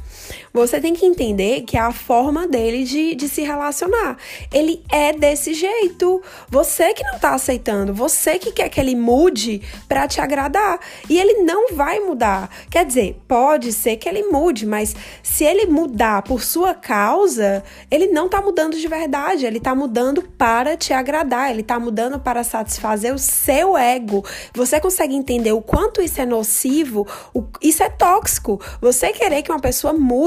Você 0.54 0.80
tem 0.80 0.94
que 0.94 1.06
entender 1.06 1.62
que 1.62 1.78
é 1.78 1.80
a 1.80 1.92
forma 1.92 2.48
dele 2.48 2.84
de, 2.84 3.16
de 3.16 3.28
se 3.28 3.42
relacionar. 3.42 4.18
Ele 4.54 4.84
é 4.90 5.14
desse 5.14 5.54
jeito. 5.54 6.22
Você 6.50 6.94
que 6.94 7.04
não 7.04 7.20
tá 7.20 7.34
aceitando, 7.34 7.94
você 7.94 8.38
que 8.38 8.52
quer 8.52 8.70
que 8.70 8.80
ele 8.80 8.96
mude 8.96 9.62
para 9.88 10.08
te 10.08 10.22
agradar. 10.22 10.80
E 11.10 11.20
ele 11.20 11.44
não 11.44 11.74
vai 11.74 12.00
mudar. 12.00 12.50
Quer 12.70 12.86
dizer, 12.86 13.22
pode 13.28 13.72
ser 13.72 13.98
que 13.98 14.08
ele 14.08 14.24
mude, 14.24 14.66
mas 14.66 14.96
se 15.24 15.44
ele 15.44 15.66
mudar 15.66 16.22
por 16.22 16.44
sua 16.44 16.74
causa, 16.74 17.64
ele 17.90 18.08
não 18.08 18.28
tá 18.28 18.42
mudando 18.42 18.78
de 18.78 18.88
verdade. 18.88 19.46
Ele 19.46 19.60
tá 19.60 19.74
mudando 19.76 20.22
para 20.22 20.76
te 20.76 20.94
agradar. 20.94 21.52
Ele 21.52 21.64
tá 21.64 21.80
mudando 21.80 22.20
para 22.20 22.44
satisfazer 22.44 23.14
o 23.14 23.20
seu 23.20 23.78
ego. 23.78 24.26
Você 24.54 24.80
consegue 24.80 25.16
entender 25.16 25.52
o 25.52 25.62
quanto 25.62 26.02
isso 26.02 26.22
é 26.22 26.26
nocivo? 26.26 27.08
O, 27.34 27.44
isso 27.62 27.84
é 27.84 27.90
tóxico. 27.90 28.60
Você 28.80 29.12
querer 29.12 29.42
que 29.42 29.52
uma 29.52 29.60
pessoa 29.60 29.94
mude 29.94 30.21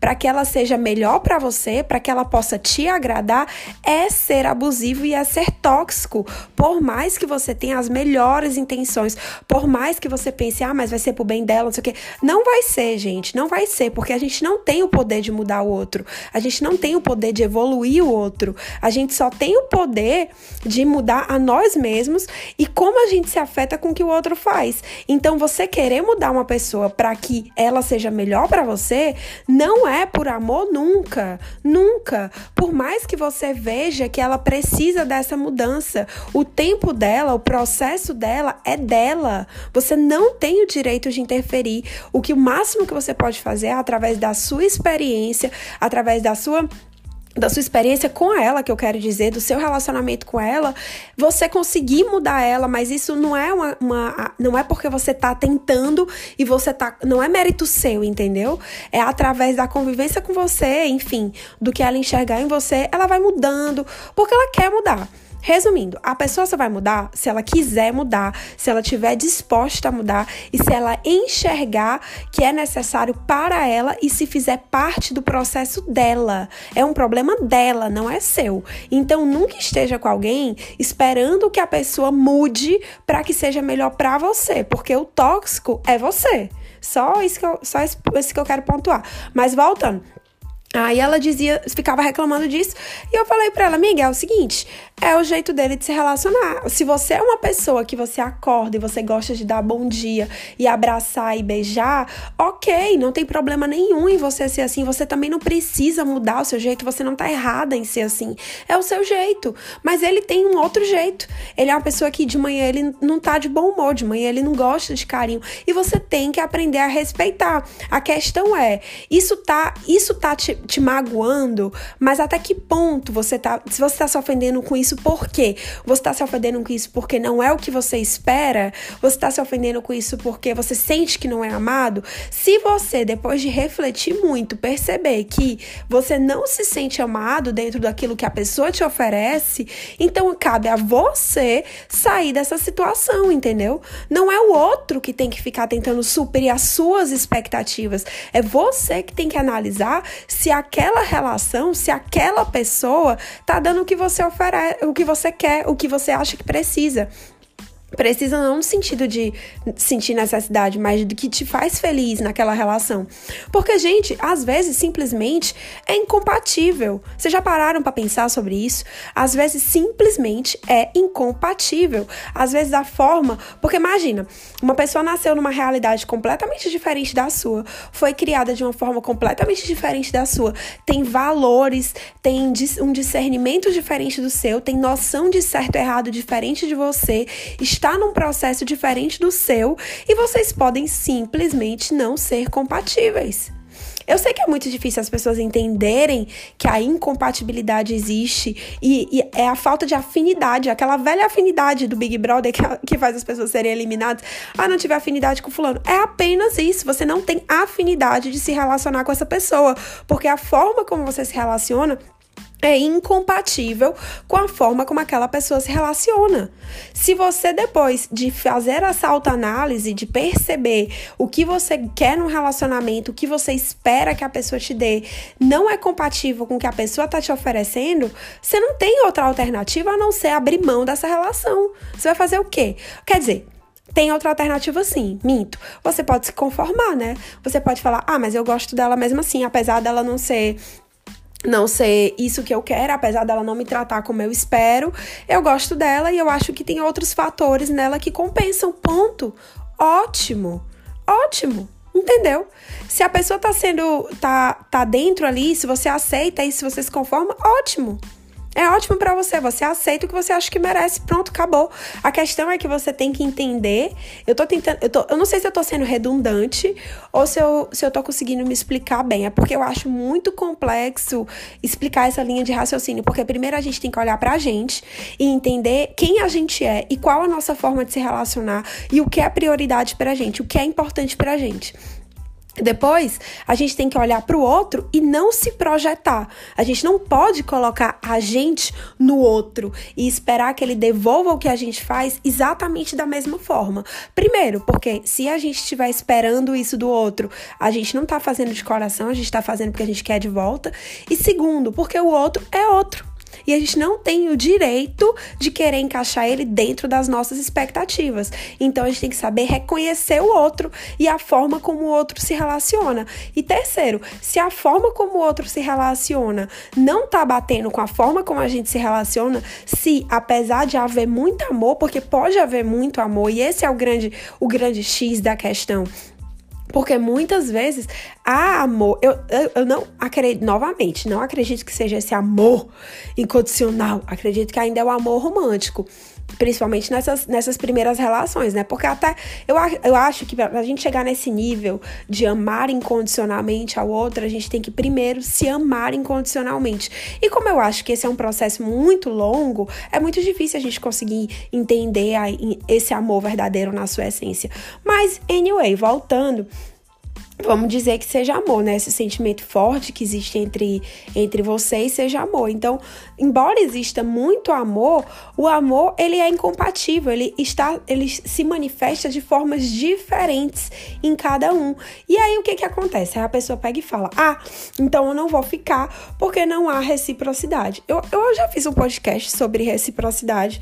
para 0.00 0.14
que 0.14 0.26
ela 0.26 0.44
seja 0.44 0.78
melhor 0.78 1.20
para 1.20 1.38
você, 1.38 1.82
para 1.82 2.00
que 2.00 2.10
ela 2.10 2.24
possa 2.24 2.58
te 2.58 2.88
agradar, 2.88 3.46
é 3.82 4.08
ser 4.08 4.46
abusivo 4.46 5.04
e 5.04 5.14
é 5.14 5.24
ser 5.24 5.50
tóxico. 5.50 6.26
Por 6.54 6.80
mais 6.80 7.18
que 7.18 7.26
você 7.26 7.54
tenha 7.54 7.78
as 7.78 7.88
melhores 7.88 8.56
intenções, 8.56 9.16
por 9.46 9.66
mais 9.66 9.98
que 9.98 10.08
você 10.08 10.32
pense, 10.32 10.64
ah, 10.64 10.74
mas 10.74 10.90
vai 10.90 10.98
ser 10.98 11.12
pro 11.12 11.24
bem 11.24 11.44
dela, 11.44 11.64
não 11.64 11.72
sei 11.72 11.80
o 11.80 11.84
quê. 11.84 11.94
Não 12.22 12.44
vai 12.44 12.62
ser, 12.62 12.98
gente, 12.98 13.34
não 13.36 13.48
vai 13.48 13.66
ser, 13.66 13.90
porque 13.90 14.12
a 14.12 14.18
gente 14.18 14.42
não 14.42 14.58
tem 14.58 14.82
o 14.82 14.88
poder 14.88 15.20
de 15.20 15.30
mudar 15.30 15.62
o 15.62 15.68
outro. 15.68 16.04
A 16.32 16.40
gente 16.40 16.62
não 16.62 16.76
tem 16.76 16.96
o 16.96 17.00
poder 17.00 17.32
de 17.32 17.42
evoluir 17.42 18.04
o 18.04 18.10
outro. 18.10 18.54
A 18.80 18.90
gente 18.90 19.14
só 19.14 19.30
tem 19.30 19.56
o 19.56 19.64
poder 19.64 20.28
de 20.64 20.84
mudar 20.84 21.26
a 21.28 21.38
nós 21.38 21.76
mesmos 21.76 22.26
e 22.58 22.66
como 22.66 23.06
a 23.06 23.10
gente 23.10 23.28
se 23.28 23.38
afeta 23.38 23.76
com 23.76 23.90
o 23.90 23.94
que 23.94 24.02
o 24.02 24.08
outro 24.08 24.34
faz. 24.34 24.82
Então, 25.08 25.38
você 25.38 25.66
querer 25.66 26.02
mudar 26.02 26.30
uma 26.30 26.44
pessoa 26.44 26.88
para 26.88 27.14
que 27.14 27.50
ela 27.56 27.82
seja 27.82 28.10
melhor 28.10 28.48
para 28.48 28.62
você, 28.62 29.14
não 29.48 29.86
é 29.86 30.06
por 30.06 30.28
amor 30.28 30.68
nunca, 30.72 31.38
nunca. 31.62 32.30
Por 32.54 32.72
mais 32.72 33.06
que 33.06 33.16
você 33.16 33.52
veja 33.52 34.08
que 34.08 34.20
ela 34.20 34.38
precisa 34.38 35.04
dessa 35.04 35.36
mudança, 35.36 36.06
o 36.32 36.44
tempo 36.44 36.92
dela, 36.92 37.34
o 37.34 37.38
processo 37.38 38.12
dela 38.12 38.60
é 38.64 38.76
dela. 38.76 39.46
Você 39.72 39.96
não 39.96 40.34
tem 40.34 40.62
o 40.62 40.66
direito 40.66 41.10
de 41.10 41.20
interferir. 41.20 41.84
O 42.12 42.20
que 42.20 42.32
o 42.32 42.36
máximo 42.36 42.86
que 42.86 42.94
você 42.94 43.12
pode 43.14 43.40
fazer 43.40 43.68
é 43.68 43.72
através 43.72 44.18
da 44.18 44.34
sua 44.34 44.64
experiência, 44.64 45.50
através 45.80 46.22
da 46.22 46.34
sua 46.34 46.68
da 47.36 47.48
sua 47.50 47.60
experiência 47.60 48.08
com 48.08 48.32
ela, 48.32 48.62
que 48.62 48.72
eu 48.72 48.76
quero 48.76 48.98
dizer, 48.98 49.30
do 49.30 49.40
seu 49.40 49.58
relacionamento 49.58 50.24
com 50.26 50.40
ela, 50.40 50.74
você 51.16 51.48
conseguir 51.48 52.04
mudar 52.04 52.40
ela, 52.42 52.66
mas 52.66 52.90
isso 52.90 53.14
não 53.14 53.36
é 53.36 53.52
uma, 53.52 53.76
uma, 53.80 54.34
não 54.38 54.56
é 54.56 54.62
porque 54.62 54.88
você 54.88 55.12
tá 55.12 55.34
tentando 55.34 56.08
e 56.38 56.44
você 56.44 56.72
tá, 56.72 56.96
não 57.04 57.22
é 57.22 57.28
mérito 57.28 57.66
seu, 57.66 58.02
entendeu? 58.02 58.58
É 58.90 59.00
através 59.00 59.56
da 59.56 59.68
convivência 59.68 60.20
com 60.20 60.32
você, 60.32 60.86
enfim, 60.86 61.32
do 61.60 61.72
que 61.72 61.82
ela 61.82 61.98
enxergar 61.98 62.40
em 62.40 62.48
você, 62.48 62.88
ela 62.90 63.06
vai 63.06 63.18
mudando, 63.18 63.86
porque 64.14 64.34
ela 64.34 64.50
quer 64.50 64.70
mudar. 64.70 65.08
Resumindo, 65.46 65.96
a 66.02 66.12
pessoa 66.12 66.44
só 66.44 66.56
vai 66.56 66.68
mudar 66.68 67.08
se 67.14 67.28
ela 67.28 67.40
quiser 67.40 67.92
mudar, 67.92 68.36
se 68.56 68.68
ela 68.68 68.80
estiver 68.80 69.14
disposta 69.14 69.90
a 69.90 69.92
mudar 69.92 70.26
e 70.52 70.58
se 70.58 70.72
ela 70.72 70.98
enxergar 71.04 72.00
que 72.32 72.42
é 72.42 72.52
necessário 72.52 73.14
para 73.28 73.64
ela 73.64 73.96
e 74.02 74.10
se 74.10 74.26
fizer 74.26 74.64
parte 74.72 75.14
do 75.14 75.22
processo 75.22 75.82
dela. 75.82 76.48
É 76.74 76.84
um 76.84 76.92
problema 76.92 77.36
dela, 77.36 77.88
não 77.88 78.10
é 78.10 78.18
seu. 78.18 78.64
Então 78.90 79.24
nunca 79.24 79.56
esteja 79.56 80.00
com 80.00 80.08
alguém 80.08 80.56
esperando 80.80 81.48
que 81.48 81.60
a 81.60 81.66
pessoa 81.66 82.10
mude 82.10 82.80
para 83.06 83.22
que 83.22 83.32
seja 83.32 83.62
melhor 83.62 83.90
para 83.90 84.18
você, 84.18 84.64
porque 84.64 84.96
o 84.96 85.04
tóxico 85.04 85.80
é 85.86 85.96
você. 85.96 86.50
Só 86.80 87.22
isso 87.22 87.38
que 87.38 87.46
eu, 87.46 87.60
só 87.62 87.84
isso 87.84 88.34
que 88.34 88.40
eu 88.40 88.44
quero 88.44 88.62
pontuar. 88.62 89.04
Mas 89.32 89.54
voltando, 89.54 90.02
Aí 90.76 91.00
ela 91.00 91.18
dizia, 91.18 91.62
ficava 91.74 92.02
reclamando 92.02 92.46
disso, 92.48 92.74
e 93.10 93.18
eu 93.18 93.24
falei 93.24 93.50
para 93.50 93.64
ela, 93.64 93.76
amiga, 93.76 94.02
é 94.02 94.08
o 94.08 94.14
seguinte, 94.14 94.66
é 95.02 95.14
o 95.14 95.22
jeito 95.22 95.52
dele 95.52 95.76
de 95.76 95.84
se 95.84 95.92
relacionar. 95.92 96.68
Se 96.70 96.82
você 96.82 97.14
é 97.14 97.22
uma 97.22 97.36
pessoa 97.36 97.84
que 97.84 97.94
você 97.94 98.18
acorda 98.20 98.76
e 98.76 98.80
você 98.80 99.02
gosta 99.02 99.34
de 99.34 99.44
dar 99.44 99.60
bom 99.60 99.86
dia 99.86 100.26
e 100.58 100.66
abraçar 100.66 101.36
e 101.36 101.42
beijar, 101.42 102.32
ok, 102.38 102.96
não 102.96 103.12
tem 103.12 103.24
problema 103.24 103.66
nenhum 103.66 104.08
em 104.08 104.16
você 104.16 104.48
ser 104.48 104.62
assim. 104.62 104.84
Você 104.84 105.04
também 105.04 105.28
não 105.28 105.38
precisa 105.38 106.02
mudar 106.02 106.40
o 106.40 106.44
seu 106.46 106.58
jeito, 106.58 106.84
você 106.84 107.04
não 107.04 107.14
tá 107.14 107.30
errada 107.30 107.76
em 107.76 107.84
ser 107.84 108.02
assim. 108.02 108.34
É 108.66 108.76
o 108.76 108.82
seu 108.82 109.04
jeito. 109.04 109.54
Mas 109.82 110.02
ele 110.02 110.22
tem 110.22 110.46
um 110.46 110.56
outro 110.56 110.82
jeito. 110.84 111.28
Ele 111.56 111.70
é 111.70 111.74
uma 111.74 111.82
pessoa 111.82 112.10
que 112.10 112.24
de 112.24 112.38
manhã 112.38 112.64
ele 112.66 112.94
não 113.00 113.20
tá 113.20 113.36
de 113.36 113.50
bom 113.50 113.72
humor, 113.72 113.92
de 113.92 114.04
manhã 114.04 114.30
ele 114.30 114.42
não 114.42 114.54
gosta 114.54 114.94
de 114.94 115.06
carinho. 115.06 115.42
E 115.66 115.74
você 115.74 116.00
tem 116.00 116.32
que 116.32 116.40
aprender 116.40 116.78
a 116.78 116.86
respeitar. 116.86 117.68
A 117.90 118.00
questão 118.00 118.56
é, 118.56 118.80
isso 119.10 119.36
tá, 119.36 119.74
isso 119.86 120.14
tá 120.14 120.34
te, 120.34 120.54
te 120.54 120.80
magoando, 120.80 121.70
mas 122.00 122.18
até 122.18 122.38
que 122.38 122.54
ponto 122.54 123.12
você 123.12 123.38
tá. 123.38 123.60
Se 123.70 123.78
você 123.78 123.98
tá 123.98 124.08
se 124.08 124.16
ofendendo 124.16 124.62
com 124.62 124.76
isso, 124.76 124.85
por 124.94 125.26
quê? 125.26 125.56
Você 125.84 126.02
tá 126.02 126.12
se 126.12 126.22
ofendendo 126.22 126.62
com 126.62 126.72
isso 126.72 126.90
porque 126.90 127.18
não 127.18 127.42
é 127.42 127.50
o 127.50 127.56
que 127.56 127.70
você 127.70 127.96
espera? 127.96 128.72
Você 129.02 129.18
tá 129.18 129.30
se 129.30 129.40
ofendendo 129.40 129.82
com 129.82 129.92
isso 129.92 130.16
porque 130.18 130.54
você 130.54 130.74
sente 130.74 131.18
que 131.18 131.26
não 131.26 131.42
é 131.42 131.48
amado? 131.48 132.04
Se 132.30 132.58
você, 132.58 133.04
depois 133.04 133.40
de 133.40 133.48
refletir 133.48 134.14
muito, 134.14 134.56
perceber 134.56 135.24
que 135.24 135.58
você 135.88 136.18
não 136.18 136.46
se 136.46 136.64
sente 136.64 137.00
amado 137.00 137.52
dentro 137.52 137.80
daquilo 137.80 138.14
que 138.14 138.26
a 138.26 138.30
pessoa 138.30 138.70
te 138.70 138.84
oferece, 138.84 139.66
então 139.98 140.34
cabe 140.38 140.68
a 140.68 140.76
você 140.76 141.64
sair 141.88 142.32
dessa 142.32 142.58
situação, 142.58 143.32
entendeu? 143.32 143.80
Não 144.10 144.30
é 144.30 144.38
o 144.38 144.52
outro 144.52 145.00
que 145.00 145.12
tem 145.12 145.30
que 145.30 145.40
ficar 145.40 145.66
tentando 145.66 146.02
suprir 146.02 146.52
as 146.52 146.62
suas 146.62 147.10
expectativas. 147.10 148.04
É 148.32 148.42
você 148.42 149.02
que 149.02 149.14
tem 149.14 149.28
que 149.28 149.38
analisar 149.38 150.02
se 150.28 150.50
aquela 150.50 151.02
relação, 151.02 151.72
se 151.72 151.90
aquela 151.90 152.44
pessoa 152.44 153.16
tá 153.44 153.58
dando 153.58 153.82
o 153.82 153.84
que 153.84 153.96
você 153.96 154.24
oferece, 154.24 154.75
o 154.82 154.92
que 154.92 155.04
você 155.04 155.30
quer, 155.32 155.68
o 155.68 155.76
que 155.76 155.88
você 155.88 156.10
acha 156.10 156.36
que 156.36 156.44
precisa. 156.44 157.08
Precisa 157.96 158.38
não 158.38 158.56
no 158.56 158.62
sentido 158.62 159.08
de 159.08 159.32
sentir 159.76 160.14
necessidade, 160.14 160.78
mas 160.78 161.04
do 161.04 161.14
que 161.14 161.28
te 161.28 161.44
faz 161.44 161.78
feliz 161.78 162.20
naquela 162.20 162.52
relação. 162.52 163.06
Porque, 163.50 163.78
gente, 163.78 164.16
às 164.18 164.44
vezes 164.44 164.76
simplesmente 164.76 165.54
é 165.86 165.96
incompatível. 165.96 167.02
Vocês 167.16 167.32
já 167.32 167.42
pararam 167.42 167.82
para 167.82 167.92
pensar 167.92 168.28
sobre 168.28 168.54
isso? 168.54 168.84
Às 169.14 169.34
vezes 169.34 169.62
simplesmente 169.62 170.58
é 170.68 170.90
incompatível. 170.94 172.06
Às 172.34 172.52
vezes 172.52 172.72
a 172.72 172.84
forma. 172.84 173.38
Porque 173.60 173.76
imagina, 173.76 174.26
uma 174.62 174.74
pessoa 174.74 175.02
nasceu 175.02 175.34
numa 175.34 175.50
realidade 175.50 176.06
completamente 176.06 176.70
diferente 176.70 177.14
da 177.14 177.30
sua, 177.30 177.64
foi 177.92 178.12
criada 178.12 178.54
de 178.54 178.62
uma 178.62 178.72
forma 178.72 179.00
completamente 179.00 179.66
diferente 179.66 180.12
da 180.12 180.26
sua, 180.26 180.54
tem 180.84 181.02
valores, 181.02 181.94
tem 182.22 182.52
um 182.80 182.92
discernimento 182.92 183.72
diferente 183.72 184.20
do 184.20 184.30
seu, 184.30 184.60
tem 184.60 184.76
noção 184.76 185.30
de 185.30 185.40
certo 185.40 185.76
e 185.76 185.78
errado 185.78 186.10
diferente 186.10 186.66
de 186.66 186.74
você 186.74 187.26
está 187.60 187.85
num 187.94 188.12
processo 188.12 188.64
diferente 188.64 189.20
do 189.20 189.30
seu 189.30 189.76
e 190.08 190.14
vocês 190.14 190.52
podem 190.52 190.86
simplesmente 190.86 191.92
não 191.92 192.16
ser 192.16 192.48
compatíveis. 192.50 193.52
Eu 194.06 194.18
sei 194.18 194.32
que 194.32 194.40
é 194.40 194.46
muito 194.46 194.70
difícil 194.70 195.00
as 195.00 195.10
pessoas 195.10 195.38
entenderem 195.38 196.28
que 196.56 196.68
a 196.68 196.80
incompatibilidade 196.80 197.92
existe 197.92 198.78
e, 198.80 199.08
e, 199.10 199.30
é 199.34 199.48
a 199.48 199.56
falta 199.56 199.84
de 199.84 199.94
afinidade, 199.94 200.70
aquela 200.70 200.96
velha 200.96 201.26
afinidade 201.26 201.88
do 201.88 201.96
Big 201.96 202.16
Brother 202.16 202.52
que, 202.52 202.62
que 202.86 202.98
faz 202.98 203.16
as 203.16 203.24
pessoas 203.24 203.50
serem 203.50 203.72
eliminadas. 203.72 204.22
Ah, 204.56 204.68
não 204.68 204.76
tive 204.76 204.94
afinidade 204.94 205.42
com 205.42 205.50
fulano. 205.50 205.80
É 205.84 205.96
apenas 205.96 206.56
isso. 206.56 206.84
Você 206.86 207.04
não 207.04 207.20
tem 207.20 207.42
afinidade 207.48 208.30
de 208.30 208.38
se 208.38 208.52
relacionar 208.52 209.02
com 209.02 209.10
essa 209.10 209.26
pessoa, 209.26 209.74
porque 210.06 210.28
a 210.28 210.36
forma 210.36 210.84
como 210.84 211.04
você 211.04 211.24
se 211.24 211.34
relaciona 211.34 211.98
é 212.62 212.76
incompatível 212.76 213.94
com 214.26 214.36
a 214.36 214.48
forma 214.48 214.84
como 214.84 215.00
aquela 215.00 215.28
pessoa 215.28 215.60
se 215.60 215.70
relaciona. 215.70 216.50
Se 216.94 217.14
você, 217.14 217.52
depois 217.52 218.08
de 218.10 218.30
fazer 218.30 218.82
essa 218.82 219.08
autoanálise, 219.08 219.92
de 219.92 220.06
perceber 220.06 220.90
o 221.18 221.28
que 221.28 221.44
você 221.44 221.78
quer 221.94 222.16
no 222.16 222.26
relacionamento, 222.26 223.10
o 223.10 223.14
que 223.14 223.26
você 223.26 223.52
espera 223.52 224.14
que 224.14 224.24
a 224.24 224.28
pessoa 224.28 224.58
te 224.58 224.72
dê, 224.72 225.04
não 225.38 225.68
é 225.70 225.76
compatível 225.76 226.46
com 226.46 226.56
o 226.56 226.58
que 226.58 226.66
a 226.66 226.72
pessoa 226.72 227.04
está 227.04 227.20
te 227.20 227.30
oferecendo, 227.30 228.10
você 228.40 228.58
não 228.58 228.74
tem 228.74 229.04
outra 229.04 229.24
alternativa 229.24 229.90
a 229.90 229.96
não 229.96 230.10
ser 230.10 230.28
abrir 230.28 230.64
mão 230.64 230.84
dessa 230.84 231.06
relação. 231.06 231.72
Você 231.94 232.08
vai 232.08 232.14
fazer 232.14 232.38
o 232.38 232.44
quê? 232.44 232.76
Quer 233.04 233.18
dizer, 233.18 233.46
tem 233.94 234.12
outra 234.12 234.30
alternativa 234.30 234.82
sim, 234.82 235.18
minto. 235.22 235.58
Você 235.82 236.02
pode 236.02 236.26
se 236.26 236.32
conformar, 236.32 236.96
né? 236.96 237.16
Você 237.42 237.60
pode 237.60 237.80
falar, 237.80 238.04
ah, 238.06 238.18
mas 238.18 238.34
eu 238.34 238.44
gosto 238.44 238.74
dela 238.74 238.96
mesmo 238.96 239.20
assim, 239.20 239.44
apesar 239.44 239.80
dela 239.80 240.02
não 240.02 240.18
ser 240.18 240.56
não 241.44 241.66
ser 241.66 242.14
isso 242.18 242.42
que 242.42 242.54
eu 242.54 242.62
quero, 242.62 242.92
apesar 242.92 243.24
dela 243.24 243.42
não 243.42 243.54
me 243.54 243.64
tratar 243.64 244.02
como 244.02 244.22
eu 244.22 244.30
espero, 244.30 244.92
eu 245.28 245.42
gosto 245.42 245.74
dela 245.74 246.10
e 246.10 246.18
eu 246.18 246.28
acho 246.28 246.52
que 246.52 246.64
tem 246.64 246.80
outros 246.80 247.12
fatores 247.12 247.68
nela 247.68 247.98
que 247.98 248.10
compensam. 248.10 248.72
Ponto. 248.72 249.34
Ótimo. 249.78 250.64
Ótimo. 251.06 251.68
Entendeu? 251.94 252.46
Se 252.88 253.02
a 253.02 253.08
pessoa 253.08 253.38
tá 253.38 253.52
sendo 253.52 254.08
tá 254.20 254.54
tá 254.70 254.84
dentro 254.84 255.26
ali, 255.26 255.56
se 255.56 255.66
você 255.66 255.88
aceita 255.88 256.44
e 256.44 256.52
se 256.52 256.62
você 256.62 256.82
se 256.82 256.90
conforma, 256.90 257.34
ótimo. 257.60 257.98
É 258.56 258.70
ótimo 258.70 258.96
para 258.96 259.14
você, 259.14 259.38
você 259.38 259.64
aceita 259.64 260.06
o 260.06 260.08
que 260.08 260.14
você 260.14 260.32
acha 260.32 260.50
que 260.50 260.58
merece, 260.58 261.02
pronto, 261.02 261.30
acabou. 261.30 261.70
A 262.02 262.10
questão 262.10 262.50
é 262.50 262.56
que 262.56 262.66
você 262.66 262.90
tem 262.90 263.12
que 263.12 263.22
entender. 263.22 263.92
Eu 264.26 264.34
tô 264.34 264.46
tentando, 264.46 264.78
eu, 264.80 264.88
tô, 264.88 265.04
eu 265.10 265.16
não 265.18 265.26
sei 265.26 265.38
se 265.40 265.46
eu 265.46 265.52
tô 265.52 265.62
sendo 265.62 265.84
redundante 265.84 266.74
ou 267.12 267.26
se 267.26 267.38
eu, 267.38 267.68
se 267.70 267.84
eu 267.84 267.90
tô 267.90 268.02
conseguindo 268.02 268.46
me 268.46 268.54
explicar 268.54 269.02
bem. 269.02 269.26
É 269.26 269.30
porque 269.30 269.54
eu 269.54 269.62
acho 269.62 269.90
muito 269.90 270.32
complexo 270.32 271.26
explicar 271.62 272.08
essa 272.08 272.22
linha 272.22 272.42
de 272.42 272.52
raciocínio, 272.52 273.04
porque 273.04 273.22
primeiro 273.26 273.58
a 273.58 273.60
gente 273.60 273.78
tem 273.78 273.90
que 273.90 273.98
olhar 273.98 274.16
pra 274.16 274.38
gente 274.38 274.82
e 275.20 275.26
entender 275.26 275.92
quem 275.94 276.22
a 276.22 276.28
gente 276.28 276.64
é 276.64 276.86
e 276.88 276.96
qual 276.96 277.24
a 277.24 277.28
nossa 277.28 277.54
forma 277.54 277.84
de 277.84 277.92
se 277.92 278.00
relacionar 278.00 278.64
e 278.90 279.02
o 279.02 279.10
que 279.10 279.20
é 279.20 279.28
prioridade 279.28 279.96
pra 279.96 280.14
gente, 280.14 280.40
o 280.40 280.46
que 280.46 280.58
é 280.58 280.64
importante 280.64 281.14
pra 281.14 281.36
gente. 281.36 281.74
Depois, 282.62 283.20
a 283.46 283.54
gente 283.54 283.76
tem 283.76 283.88
que 283.88 283.98
olhar 283.98 284.22
para 284.22 284.36
o 284.36 284.40
outro 284.40 284.88
e 284.92 285.00
não 285.00 285.32
se 285.32 285.52
projetar. 285.52 286.28
A 286.56 286.62
gente 286.62 286.84
não 286.84 286.98
pode 286.98 287.42
colocar 287.42 287.98
a 288.02 288.18
gente 288.18 288.72
no 288.98 289.18
outro 289.18 289.72
e 289.96 290.08
esperar 290.08 290.54
que 290.54 290.64
ele 290.64 290.74
devolva 290.74 291.32
o 291.32 291.38
que 291.38 291.48
a 291.48 291.56
gente 291.56 291.84
faz 291.84 292.20
exatamente 292.24 292.96
da 292.96 293.06
mesma 293.06 293.38
forma. 293.38 293.84
Primeiro, 294.14 294.60
porque 294.60 295.02
se 295.04 295.28
a 295.28 295.38
gente 295.38 295.56
estiver 295.56 295.90
esperando 295.90 296.56
isso 296.56 296.76
do 296.76 296.88
outro, 296.88 297.30
a 297.60 297.70
gente 297.70 297.94
não 297.94 298.04
está 298.04 298.18
fazendo 298.18 298.52
de 298.52 298.64
coração, 298.64 299.08
a 299.08 299.14
gente 299.14 299.24
está 299.24 299.42
fazendo 299.42 299.70
porque 299.70 299.82
a 299.82 299.86
gente 299.86 300.04
quer 300.04 300.18
de 300.18 300.28
volta. 300.28 300.72
E 301.10 301.16
segundo, 301.16 301.72
porque 301.72 301.98
o 301.98 302.06
outro 302.06 302.42
é 302.50 302.66
outro 302.68 303.15
e 303.46 303.54
a 303.54 303.58
gente 303.58 303.78
não 303.78 303.98
tem 303.98 304.28
o 304.28 304.36
direito 304.36 305.14
de 305.38 305.50
querer 305.50 305.78
encaixar 305.78 306.26
ele 306.28 306.44
dentro 306.44 306.88
das 306.88 307.08
nossas 307.08 307.38
expectativas. 307.38 308.32
Então 308.58 308.84
a 308.84 308.88
gente 308.88 309.00
tem 309.00 309.10
que 309.10 309.16
saber 309.16 309.44
reconhecer 309.44 310.20
o 310.20 310.34
outro 310.34 310.70
e 310.98 311.08
a 311.08 311.18
forma 311.18 311.60
como 311.60 311.84
o 311.84 311.88
outro 311.88 312.20
se 312.20 312.34
relaciona. 312.34 313.06
E 313.34 313.42
terceiro, 313.42 314.00
se 314.20 314.38
a 314.38 314.50
forma 314.50 314.92
como 314.92 315.18
o 315.18 315.20
outro 315.20 315.48
se 315.48 315.60
relaciona 315.60 316.48
não 316.76 317.06
tá 317.06 317.24
batendo 317.24 317.70
com 317.70 317.80
a 317.80 317.86
forma 317.86 318.22
como 318.22 318.40
a 318.40 318.48
gente 318.48 318.68
se 318.68 318.78
relaciona, 318.78 319.42
se 319.64 320.06
apesar 320.08 320.66
de 320.66 320.76
haver 320.76 321.06
muito 321.06 321.44
amor, 321.44 321.76
porque 321.76 322.00
pode 322.00 322.38
haver 322.38 322.64
muito 322.64 323.00
amor, 323.00 323.30
e 323.30 323.40
esse 323.40 323.64
é 323.64 323.70
o 323.70 323.74
grande 323.74 324.12
o 324.40 324.46
grande 324.48 324.82
X 324.82 325.20
da 325.20 325.36
questão 325.36 325.84
porque 326.68 326.98
muitas 326.98 327.50
vezes 327.50 327.88
há 328.24 328.62
amor. 328.62 328.98
Eu, 329.02 329.12
eu, 329.28 329.50
eu, 329.54 329.66
não 329.66 329.86
acredito, 329.98 330.44
novamente, 330.44 331.08
não 331.08 331.20
acredito 331.20 331.64
que 331.64 331.74
seja 331.74 331.96
esse 331.96 332.14
amor 332.14 332.68
incondicional. 333.16 334.02
Acredito 334.06 334.52
que 334.52 334.58
ainda 334.58 334.80
é 334.80 334.84
o 334.84 334.90
amor 334.90 335.22
romântico. 335.22 335.86
Principalmente 336.38 336.90
nessas, 336.90 337.26
nessas 337.26 337.56
primeiras 337.56 337.98
relações, 337.98 338.52
né? 338.52 338.62
Porque 338.62 338.86
até 338.86 339.14
eu, 339.48 339.56
eu 339.82 339.94
acho 339.94 340.26
que 340.26 340.36
pra 340.36 340.62
gente 340.62 340.82
chegar 340.82 341.04
nesse 341.04 341.30
nível 341.30 341.80
de 342.08 342.26
amar 342.26 342.68
incondicionalmente 342.68 343.78
ao 343.78 343.88
outro, 343.88 344.24
a 344.24 344.28
gente 344.28 344.50
tem 344.50 344.60
que 344.60 344.70
primeiro 344.70 345.22
se 345.22 345.48
amar 345.48 345.94
incondicionalmente. 345.94 346.90
E 347.22 347.30
como 347.30 347.48
eu 347.48 347.58
acho 347.58 347.84
que 347.84 347.92
esse 347.92 348.04
é 348.04 348.08
um 348.08 348.16
processo 348.16 348.62
muito 348.62 349.08
longo, 349.08 349.68
é 349.90 349.98
muito 349.98 350.20
difícil 350.20 350.58
a 350.58 350.62
gente 350.62 350.78
conseguir 350.78 351.30
entender 351.52 352.16
a, 352.16 352.26
esse 352.68 352.92
amor 352.92 353.22
verdadeiro 353.22 353.72
na 353.72 353.86
sua 353.86 354.06
essência. 354.06 354.50
Mas, 354.84 355.20
anyway, 355.30 355.74
voltando 355.74 356.46
vamos 357.44 357.68
dizer 357.68 357.98
que 357.98 358.04
seja 358.04 358.34
amor, 358.34 358.62
né? 358.62 358.76
Esse 358.76 358.90
sentimento 358.90 359.44
forte 359.44 359.92
que 359.92 360.02
existe 360.02 360.38
entre, 360.38 360.82
entre 361.14 361.42
vocês 361.42 361.92
seja 361.92 362.22
amor. 362.22 362.48
Então, 362.48 362.80
embora 363.18 363.60
exista 363.60 364.02
muito 364.02 364.52
amor, 364.52 365.04
o 365.36 365.46
amor 365.46 365.94
ele 365.98 366.16
é 366.16 366.28
incompatível, 366.28 367.12
ele 367.12 367.34
está, 367.38 367.78
ele 367.86 368.08
se 368.08 368.44
manifesta 368.44 369.08
de 369.08 369.20
formas 369.20 369.68
diferentes 369.68 370.70
em 371.02 371.14
cada 371.14 371.52
um. 371.52 371.74
E 372.08 372.16
aí 372.16 372.38
o 372.38 372.42
que 372.42 372.54
que 372.54 372.64
acontece? 372.64 373.18
Aí 373.18 373.24
a 373.24 373.28
pessoa 373.28 373.56
pega 373.56 373.78
e 373.78 373.82
fala: 373.82 374.10
"Ah, 374.16 374.38
então 374.80 375.06
eu 375.08 375.14
não 375.14 375.28
vou 375.28 375.42
ficar 375.42 376.14
porque 376.18 376.46
não 376.46 376.68
há 376.68 376.80
reciprocidade". 376.80 377.82
Eu, 377.86 378.00
eu 378.10 378.34
já 378.34 378.48
fiz 378.48 378.66
um 378.66 378.72
podcast 378.72 379.30
sobre 379.30 379.64
reciprocidade 379.64 380.60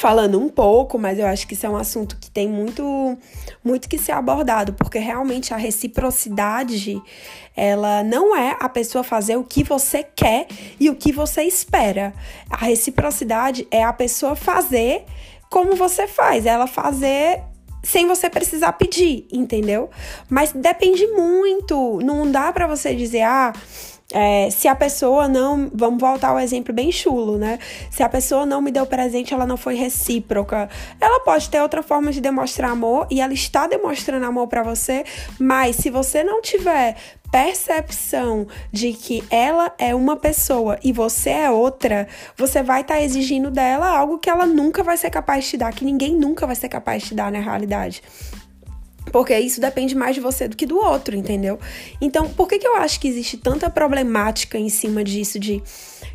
falando 0.00 0.40
um 0.40 0.48
pouco, 0.48 0.98
mas 0.98 1.18
eu 1.18 1.26
acho 1.26 1.46
que 1.46 1.54
isso 1.54 1.66
é 1.66 1.68
um 1.68 1.76
assunto 1.76 2.16
que 2.18 2.30
tem 2.30 2.48
muito 2.48 3.16
muito 3.64 3.88
que 3.88 3.98
ser 3.98 4.12
abordado, 4.12 4.72
porque 4.72 4.98
realmente 4.98 5.52
a 5.52 5.56
reciprocidade, 5.56 7.02
ela 7.56 8.02
não 8.04 8.36
é 8.36 8.56
a 8.60 8.68
pessoa 8.68 9.02
fazer 9.02 9.36
o 9.36 9.44
que 9.44 9.64
você 9.64 10.02
quer 10.02 10.46
e 10.78 10.88
o 10.88 10.94
que 10.94 11.12
você 11.12 11.42
espera. 11.42 12.14
A 12.48 12.56
reciprocidade 12.56 13.66
é 13.70 13.82
a 13.82 13.92
pessoa 13.92 14.36
fazer 14.36 15.04
como 15.50 15.74
você 15.74 16.06
faz, 16.06 16.46
ela 16.46 16.66
fazer 16.66 17.42
sem 17.82 18.06
você 18.06 18.28
precisar 18.28 18.72
pedir, 18.72 19.26
entendeu? 19.32 19.88
Mas 20.28 20.52
depende 20.52 21.06
muito, 21.08 22.00
não 22.02 22.30
dá 22.30 22.52
para 22.52 22.66
você 22.66 22.94
dizer, 22.94 23.22
ah, 23.22 23.52
é, 24.12 24.48
se 24.50 24.66
a 24.66 24.74
pessoa 24.74 25.28
não. 25.28 25.70
Vamos 25.74 26.00
voltar 26.00 26.28
ao 26.28 26.40
exemplo 26.40 26.72
bem 26.72 26.90
chulo, 26.90 27.36
né? 27.36 27.58
Se 27.90 28.02
a 28.02 28.08
pessoa 28.08 28.46
não 28.46 28.62
me 28.62 28.70
deu 28.70 28.86
presente, 28.86 29.34
ela 29.34 29.46
não 29.46 29.56
foi 29.56 29.74
recíproca. 29.74 30.68
Ela 31.00 31.20
pode 31.20 31.50
ter 31.50 31.60
outra 31.60 31.82
forma 31.82 32.10
de 32.10 32.20
demonstrar 32.20 32.70
amor 32.70 33.06
e 33.10 33.20
ela 33.20 33.34
está 33.34 33.66
demonstrando 33.66 34.24
amor 34.24 34.48
para 34.48 34.62
você, 34.62 35.04
mas 35.38 35.76
se 35.76 35.90
você 35.90 36.24
não 36.24 36.40
tiver 36.40 36.96
percepção 37.30 38.46
de 38.72 38.94
que 38.94 39.22
ela 39.28 39.74
é 39.78 39.94
uma 39.94 40.16
pessoa 40.16 40.78
e 40.82 40.92
você 40.92 41.28
é 41.28 41.50
outra, 41.50 42.08
você 42.34 42.62
vai 42.62 42.80
estar 42.80 42.94
tá 42.94 43.02
exigindo 43.02 43.50
dela 43.50 43.86
algo 43.86 44.18
que 44.18 44.30
ela 44.30 44.46
nunca 44.46 44.82
vai 44.82 44.96
ser 44.96 45.10
capaz 45.10 45.44
de 45.44 45.50
te 45.50 45.56
dar, 45.58 45.72
que 45.74 45.84
ninguém 45.84 46.14
nunca 46.14 46.46
vai 46.46 46.56
ser 46.56 46.70
capaz 46.70 47.02
de 47.02 47.08
te 47.10 47.14
dar 47.14 47.30
na 47.30 47.40
realidade. 47.40 48.02
Porque 49.10 49.38
isso 49.38 49.60
depende 49.60 49.94
mais 49.94 50.14
de 50.14 50.20
você 50.20 50.48
do 50.48 50.56
que 50.56 50.66
do 50.66 50.78
outro, 50.78 51.16
entendeu? 51.16 51.58
Então, 52.00 52.28
por 52.30 52.48
que, 52.48 52.58
que 52.58 52.66
eu 52.66 52.76
acho 52.76 53.00
que 53.00 53.08
existe 53.08 53.36
tanta 53.36 53.70
problemática 53.70 54.58
em 54.58 54.68
cima 54.68 55.02
disso 55.04 55.38
de 55.38 55.62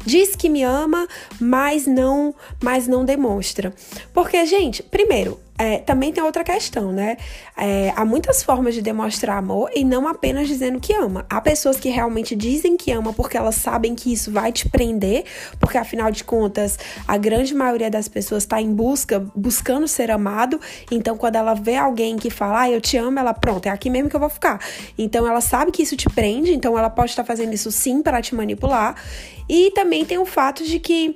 diz 0.06 0.36
que 0.36 0.49
me 0.49 0.63
ama, 0.63 1.08
mas 1.39 1.86
não, 1.86 2.34
mas 2.62 2.88
não 2.88 3.06
demonstra? 3.06 3.73
Porque, 4.13 4.45
gente, 4.45 4.84
primeiro, 4.84 5.39
é, 5.57 5.77
também 5.77 6.11
tem 6.11 6.23
outra 6.23 6.43
questão, 6.43 6.91
né? 6.91 7.17
É, 7.55 7.93
há 7.95 8.03
muitas 8.03 8.41
formas 8.41 8.73
de 8.73 8.81
demonstrar 8.81 9.37
amor 9.37 9.69
e 9.75 9.83
não 9.83 10.07
apenas 10.07 10.47
dizendo 10.47 10.79
que 10.79 10.93
ama. 10.93 11.25
Há 11.29 11.39
pessoas 11.39 11.79
que 11.79 11.89
realmente 11.89 12.35
dizem 12.35 12.75
que 12.75 12.91
ama 12.91 13.13
porque 13.13 13.37
elas 13.37 13.55
sabem 13.55 13.93
que 13.93 14.11
isso 14.11 14.31
vai 14.31 14.51
te 14.51 14.67
prender, 14.67 15.25
porque 15.59 15.77
afinal 15.77 16.09
de 16.09 16.23
contas, 16.23 16.79
a 17.07 17.17
grande 17.17 17.53
maioria 17.53 17.89
das 17.89 18.07
pessoas 18.07 18.43
está 18.43 18.59
em 18.59 18.73
busca, 18.73 19.25
buscando 19.35 19.87
ser 19.87 20.09
amado. 20.09 20.59
Então, 20.89 21.15
quando 21.15 21.35
ela 21.35 21.53
vê 21.53 21.75
alguém 21.75 22.17
que 22.17 22.31
fala, 22.31 22.61
ah, 22.61 22.71
eu 22.71 22.81
te 22.81 22.97
amo, 22.97 23.19
ela, 23.19 23.33
pronto, 23.33 23.67
é 23.67 23.69
aqui 23.69 23.89
mesmo 23.89 24.09
que 24.09 24.15
eu 24.15 24.19
vou 24.19 24.29
ficar. 24.29 24.59
Então, 24.97 25.27
ela 25.27 25.41
sabe 25.41 25.71
que 25.71 25.83
isso 25.83 25.95
te 25.95 26.09
prende, 26.09 26.53
então 26.53 26.77
ela 26.77 26.89
pode 26.89 27.11
estar 27.11 27.23
fazendo 27.23 27.53
isso 27.53 27.71
sim 27.71 28.01
para 28.01 28.21
te 28.21 28.33
manipular. 28.33 28.95
E 29.47 29.71
também 29.71 30.03
tem 30.03 30.17
o 30.17 30.25
fato 30.25 30.63
de 30.63 30.79
que 30.79 31.15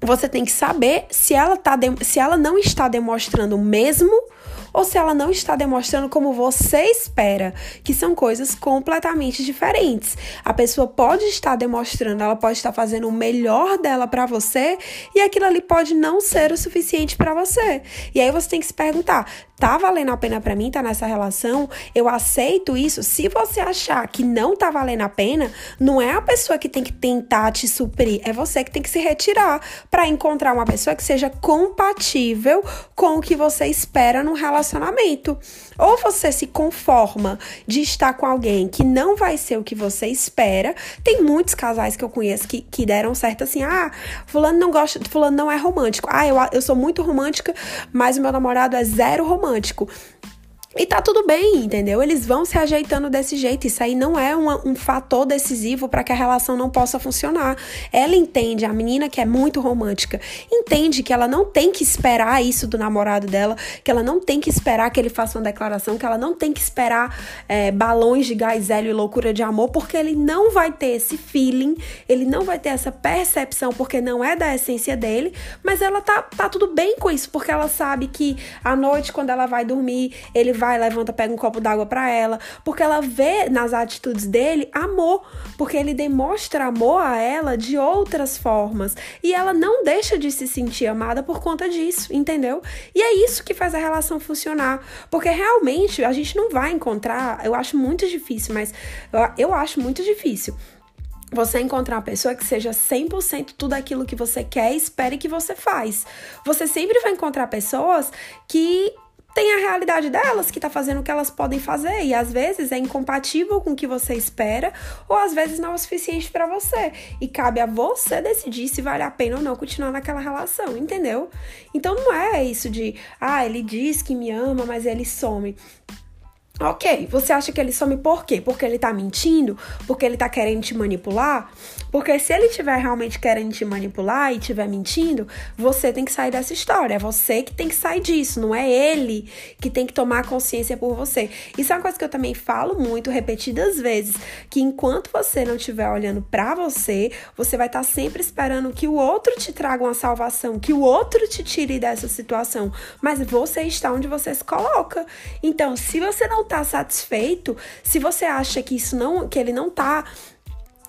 você 0.00 0.28
tem 0.28 0.44
que 0.44 0.52
saber 0.52 1.06
se 1.10 1.34
ela, 1.34 1.56
tá 1.56 1.78
se 2.02 2.18
ela 2.18 2.36
não 2.36 2.58
está 2.58 2.88
demonstrando 2.88 3.56
o 3.56 3.62
mesmo 3.64 4.12
ou 4.78 4.84
se 4.84 4.96
ela 4.96 5.12
não 5.12 5.28
está 5.28 5.56
demonstrando 5.56 6.08
como 6.08 6.32
você 6.32 6.84
espera, 6.84 7.52
que 7.82 7.92
são 7.92 8.14
coisas 8.14 8.54
completamente 8.54 9.44
diferentes. 9.44 10.16
A 10.44 10.54
pessoa 10.54 10.86
pode 10.86 11.24
estar 11.24 11.56
demonstrando, 11.56 12.22
ela 12.22 12.36
pode 12.36 12.58
estar 12.58 12.72
fazendo 12.72 13.08
o 13.08 13.12
melhor 13.12 13.78
dela 13.78 14.06
para 14.06 14.24
você 14.24 14.78
e 15.16 15.20
aquilo 15.20 15.46
ali 15.46 15.60
pode 15.60 15.94
não 15.94 16.20
ser 16.20 16.52
o 16.52 16.56
suficiente 16.56 17.16
para 17.16 17.34
você. 17.34 17.82
E 18.14 18.20
aí 18.20 18.30
você 18.30 18.50
tem 18.50 18.60
que 18.60 18.66
se 18.66 18.72
perguntar: 18.72 19.28
tá 19.58 19.76
valendo 19.76 20.12
a 20.12 20.16
pena 20.16 20.40
para 20.40 20.54
mim 20.54 20.68
estar 20.68 20.80
tá 20.80 20.88
nessa 20.88 21.06
relação? 21.06 21.68
Eu 21.92 22.08
aceito 22.08 22.76
isso? 22.76 23.02
Se 23.02 23.28
você 23.28 23.58
achar 23.58 24.06
que 24.06 24.22
não 24.22 24.54
tá 24.54 24.70
valendo 24.70 25.00
a 25.00 25.08
pena, 25.08 25.50
não 25.80 26.00
é 26.00 26.12
a 26.12 26.22
pessoa 26.22 26.56
que 26.56 26.68
tem 26.68 26.84
que 26.84 26.92
tentar 26.92 27.50
te 27.50 27.66
suprir, 27.66 28.20
é 28.24 28.32
você 28.32 28.62
que 28.62 28.70
tem 28.70 28.80
que 28.80 28.90
se 28.90 29.00
retirar 29.00 29.60
para 29.90 30.06
encontrar 30.06 30.54
uma 30.54 30.64
pessoa 30.64 30.94
que 30.94 31.02
seja 31.02 31.28
compatível 31.28 32.64
com 32.94 33.18
o 33.18 33.20
que 33.20 33.34
você 33.34 33.66
espera 33.66 34.22
num 34.22 34.34
relacionamento. 34.34 34.67
Ou 35.78 35.96
você 35.98 36.30
se 36.32 36.46
conforma 36.46 37.38
de 37.66 37.80
estar 37.80 38.14
com 38.14 38.26
alguém 38.26 38.68
que 38.68 38.84
não 38.84 39.16
vai 39.16 39.36
ser 39.36 39.56
o 39.58 39.64
que 39.64 39.74
você 39.74 40.06
espera. 40.06 40.74
Tem 41.02 41.22
muitos 41.22 41.54
casais 41.54 41.96
que 41.96 42.04
eu 42.04 42.08
conheço 42.08 42.46
que, 42.48 42.62
que 42.62 42.84
deram 42.84 43.14
certo 43.14 43.44
assim: 43.44 43.62
ah, 43.62 43.90
fulano 44.26 44.58
não 44.58 44.70
gosta, 44.70 45.00
fulano 45.08 45.36
não 45.36 45.50
é 45.50 45.56
romântico. 45.56 46.08
Ah, 46.12 46.26
eu, 46.26 46.36
eu 46.52 46.62
sou 46.62 46.76
muito 46.76 47.02
romântica, 47.02 47.54
mas 47.92 48.18
o 48.18 48.20
meu 48.20 48.32
namorado 48.32 48.76
é 48.76 48.84
zero 48.84 49.26
romântico. 49.26 49.88
E 50.80 50.86
tá 50.86 51.02
tudo 51.02 51.26
bem, 51.26 51.56
entendeu? 51.56 52.00
Eles 52.00 52.24
vão 52.24 52.44
se 52.44 52.56
ajeitando 52.56 53.10
desse 53.10 53.36
jeito. 53.36 53.66
Isso 53.66 53.82
aí 53.82 53.96
não 53.96 54.16
é 54.16 54.36
uma, 54.36 54.64
um 54.64 54.76
fator 54.76 55.26
decisivo 55.26 55.88
para 55.88 56.04
que 56.04 56.12
a 56.12 56.14
relação 56.14 56.56
não 56.56 56.70
possa 56.70 57.00
funcionar. 57.00 57.56
Ela 57.92 58.14
entende, 58.14 58.64
a 58.64 58.72
menina 58.72 59.08
que 59.08 59.20
é 59.20 59.26
muito 59.26 59.60
romântica, 59.60 60.20
entende 60.52 61.02
que 61.02 61.12
ela 61.12 61.26
não 61.26 61.44
tem 61.44 61.72
que 61.72 61.82
esperar 61.82 62.44
isso 62.44 62.68
do 62.68 62.78
namorado 62.78 63.26
dela, 63.26 63.56
que 63.82 63.90
ela 63.90 64.04
não 64.04 64.20
tem 64.20 64.38
que 64.38 64.48
esperar 64.48 64.88
que 64.90 65.00
ele 65.00 65.08
faça 65.08 65.36
uma 65.36 65.44
declaração, 65.44 65.98
que 65.98 66.06
ela 66.06 66.16
não 66.16 66.32
tem 66.32 66.52
que 66.52 66.60
esperar 66.60 67.18
é, 67.48 67.72
balões 67.72 68.26
de 68.26 68.36
gás 68.36 68.70
hélio 68.70 68.90
e 68.90 68.92
loucura 68.92 69.34
de 69.34 69.42
amor, 69.42 69.70
porque 69.70 69.96
ele 69.96 70.14
não 70.14 70.52
vai 70.52 70.70
ter 70.70 70.94
esse 70.94 71.16
feeling, 71.18 71.76
ele 72.08 72.24
não 72.24 72.42
vai 72.42 72.56
ter 72.56 72.68
essa 72.68 72.92
percepção, 72.92 73.72
porque 73.72 74.00
não 74.00 74.22
é 74.22 74.36
da 74.36 74.54
essência 74.54 74.96
dele, 74.96 75.32
mas 75.60 75.82
ela 75.82 76.00
tá, 76.00 76.22
tá 76.22 76.48
tudo 76.48 76.68
bem 76.68 76.94
com 77.00 77.10
isso, 77.10 77.28
porque 77.30 77.50
ela 77.50 77.66
sabe 77.66 78.06
que 78.06 78.36
à 78.62 78.76
noite, 78.76 79.12
quando 79.12 79.30
ela 79.30 79.46
vai 79.46 79.64
dormir, 79.64 80.14
ele 80.32 80.52
vai 80.52 80.67
vai, 80.68 80.78
levanta, 80.78 81.12
pega 81.12 81.32
um 81.32 81.36
copo 81.36 81.60
d'água 81.60 81.86
para 81.86 82.10
ela, 82.10 82.38
porque 82.62 82.82
ela 82.82 83.00
vê 83.00 83.48
nas 83.48 83.72
atitudes 83.72 84.26
dele 84.26 84.68
amor, 84.72 85.22
porque 85.56 85.76
ele 85.76 85.94
demonstra 85.94 86.66
amor 86.66 87.00
a 87.00 87.16
ela 87.16 87.56
de 87.56 87.78
outras 87.78 88.36
formas 88.36 88.94
e 89.22 89.32
ela 89.32 89.54
não 89.54 89.82
deixa 89.82 90.18
de 90.18 90.30
se 90.30 90.46
sentir 90.46 90.86
amada 90.86 91.22
por 91.22 91.40
conta 91.40 91.68
disso, 91.68 92.12
entendeu? 92.12 92.62
E 92.94 93.00
é 93.00 93.24
isso 93.24 93.42
que 93.42 93.54
faz 93.54 93.74
a 93.74 93.78
relação 93.78 94.20
funcionar, 94.20 94.84
porque 95.10 95.30
realmente 95.30 96.04
a 96.04 96.12
gente 96.12 96.36
não 96.36 96.50
vai 96.50 96.70
encontrar, 96.70 97.44
eu 97.44 97.54
acho 97.54 97.76
muito 97.76 98.06
difícil, 98.06 98.52
mas 98.52 98.74
eu, 99.38 99.54
acho 99.54 99.80
muito 99.80 100.02
difícil 100.02 100.54
você 101.30 101.60
encontrar 101.60 101.96
uma 101.96 102.02
pessoa 102.02 102.34
que 102.34 102.44
seja 102.44 102.70
100% 102.70 103.54
tudo 103.56 103.74
aquilo 103.74 104.06
que 104.06 104.16
você 104.16 104.42
quer 104.42 104.72
e 104.72 104.76
espere 104.76 105.18
que 105.18 105.28
você 105.28 105.54
faz. 105.54 106.06
Você 106.44 106.66
sempre 106.66 106.98
vai 107.00 107.12
encontrar 107.12 107.46
pessoas 107.48 108.10
que 108.46 108.94
tem 109.38 109.54
a 109.54 109.58
realidade 109.58 110.10
delas, 110.10 110.50
que 110.50 110.58
tá 110.58 110.68
fazendo 110.68 110.98
o 110.98 111.02
que 111.04 111.12
elas 111.12 111.30
podem 111.30 111.60
fazer, 111.60 112.02
e 112.02 112.12
às 112.12 112.32
vezes 112.32 112.72
é 112.72 112.76
incompatível 112.76 113.60
com 113.60 113.70
o 113.70 113.76
que 113.76 113.86
você 113.86 114.14
espera, 114.14 114.72
ou 115.08 115.16
às 115.16 115.32
vezes 115.32 115.60
não 115.60 115.70
é 115.70 115.74
o 115.74 115.78
suficiente 115.78 116.28
para 116.28 116.44
você. 116.48 116.92
E 117.20 117.28
cabe 117.28 117.60
a 117.60 117.66
você 117.66 118.20
decidir 118.20 118.66
se 118.66 118.82
vale 118.82 119.04
a 119.04 119.10
pena 119.12 119.36
ou 119.36 119.42
não 119.42 119.54
continuar 119.54 119.92
naquela 119.92 120.18
relação, 120.18 120.76
entendeu? 120.76 121.30
Então 121.72 121.94
não 121.94 122.12
é 122.12 122.42
isso 122.42 122.68
de, 122.68 122.96
ah, 123.20 123.46
ele 123.46 123.62
diz 123.62 124.02
que 124.02 124.12
me 124.12 124.28
ama, 124.28 124.66
mas 124.66 124.84
ele 124.84 125.04
some. 125.04 125.54
Ok, 126.60 127.06
você 127.08 127.32
acha 127.32 127.52
que 127.52 127.60
ele 127.60 127.72
some 127.72 127.96
por 127.96 128.24
quê? 128.24 128.40
Porque 128.40 128.64
ele 128.64 128.80
tá 128.80 128.92
mentindo? 128.92 129.56
Porque 129.86 130.04
ele 130.04 130.16
tá 130.16 130.28
querendo 130.28 130.60
te 130.60 130.74
manipular? 130.74 131.52
Porque 131.92 132.18
se 132.18 132.32
ele 132.32 132.46
estiver 132.46 132.76
realmente 132.76 133.16
querendo 133.16 133.52
te 133.52 133.64
manipular 133.64 134.32
e 134.32 134.38
estiver 134.38 134.66
mentindo, 134.66 135.28
você 135.56 135.92
tem 135.92 136.04
que 136.04 136.10
sair 136.10 136.32
dessa 136.32 136.52
história. 136.52 136.96
É 136.96 136.98
você 136.98 137.44
que 137.44 137.54
tem 137.54 137.68
que 137.68 137.76
sair 137.76 138.00
disso, 138.00 138.40
não 138.40 138.52
é 138.52 138.68
ele 138.68 139.30
que 139.60 139.70
tem 139.70 139.86
que 139.86 139.92
tomar 139.92 140.26
consciência 140.26 140.76
por 140.76 140.96
você. 140.96 141.30
Isso 141.56 141.72
é 141.72 141.76
uma 141.76 141.82
coisa 141.82 141.96
que 141.96 142.04
eu 142.04 142.08
também 142.08 142.34
falo 142.34 142.76
muito, 142.76 143.08
repetidas 143.08 143.78
vezes, 143.78 144.16
que 144.50 144.60
enquanto 144.60 145.10
você 145.12 145.44
não 145.44 145.54
estiver 145.54 145.88
olhando 145.88 146.26
para 146.28 146.56
você, 146.56 147.12
você 147.36 147.56
vai 147.56 147.68
estar 147.68 147.80
tá 147.80 147.84
sempre 147.84 148.20
esperando 148.20 148.72
que 148.72 148.88
o 148.88 148.94
outro 148.94 149.32
te 149.36 149.52
traga 149.52 149.84
uma 149.84 149.94
salvação, 149.94 150.58
que 150.58 150.72
o 150.72 150.80
outro 150.80 151.28
te 151.28 151.44
tire 151.44 151.78
dessa 151.78 152.08
situação. 152.08 152.72
Mas 153.00 153.20
você 153.20 153.62
está 153.62 153.92
onde 153.92 154.08
você 154.08 154.34
se 154.34 154.42
coloca. 154.42 155.06
Então, 155.40 155.76
se 155.76 156.00
você 156.00 156.26
não 156.26 156.47
tá 156.48 156.64
satisfeito, 156.64 157.56
se 157.82 157.98
você 157.98 158.24
acha 158.24 158.62
que 158.62 158.74
isso 158.74 158.96
não, 158.96 159.28
que 159.28 159.38
ele 159.38 159.52
não 159.52 159.70
tá 159.70 160.04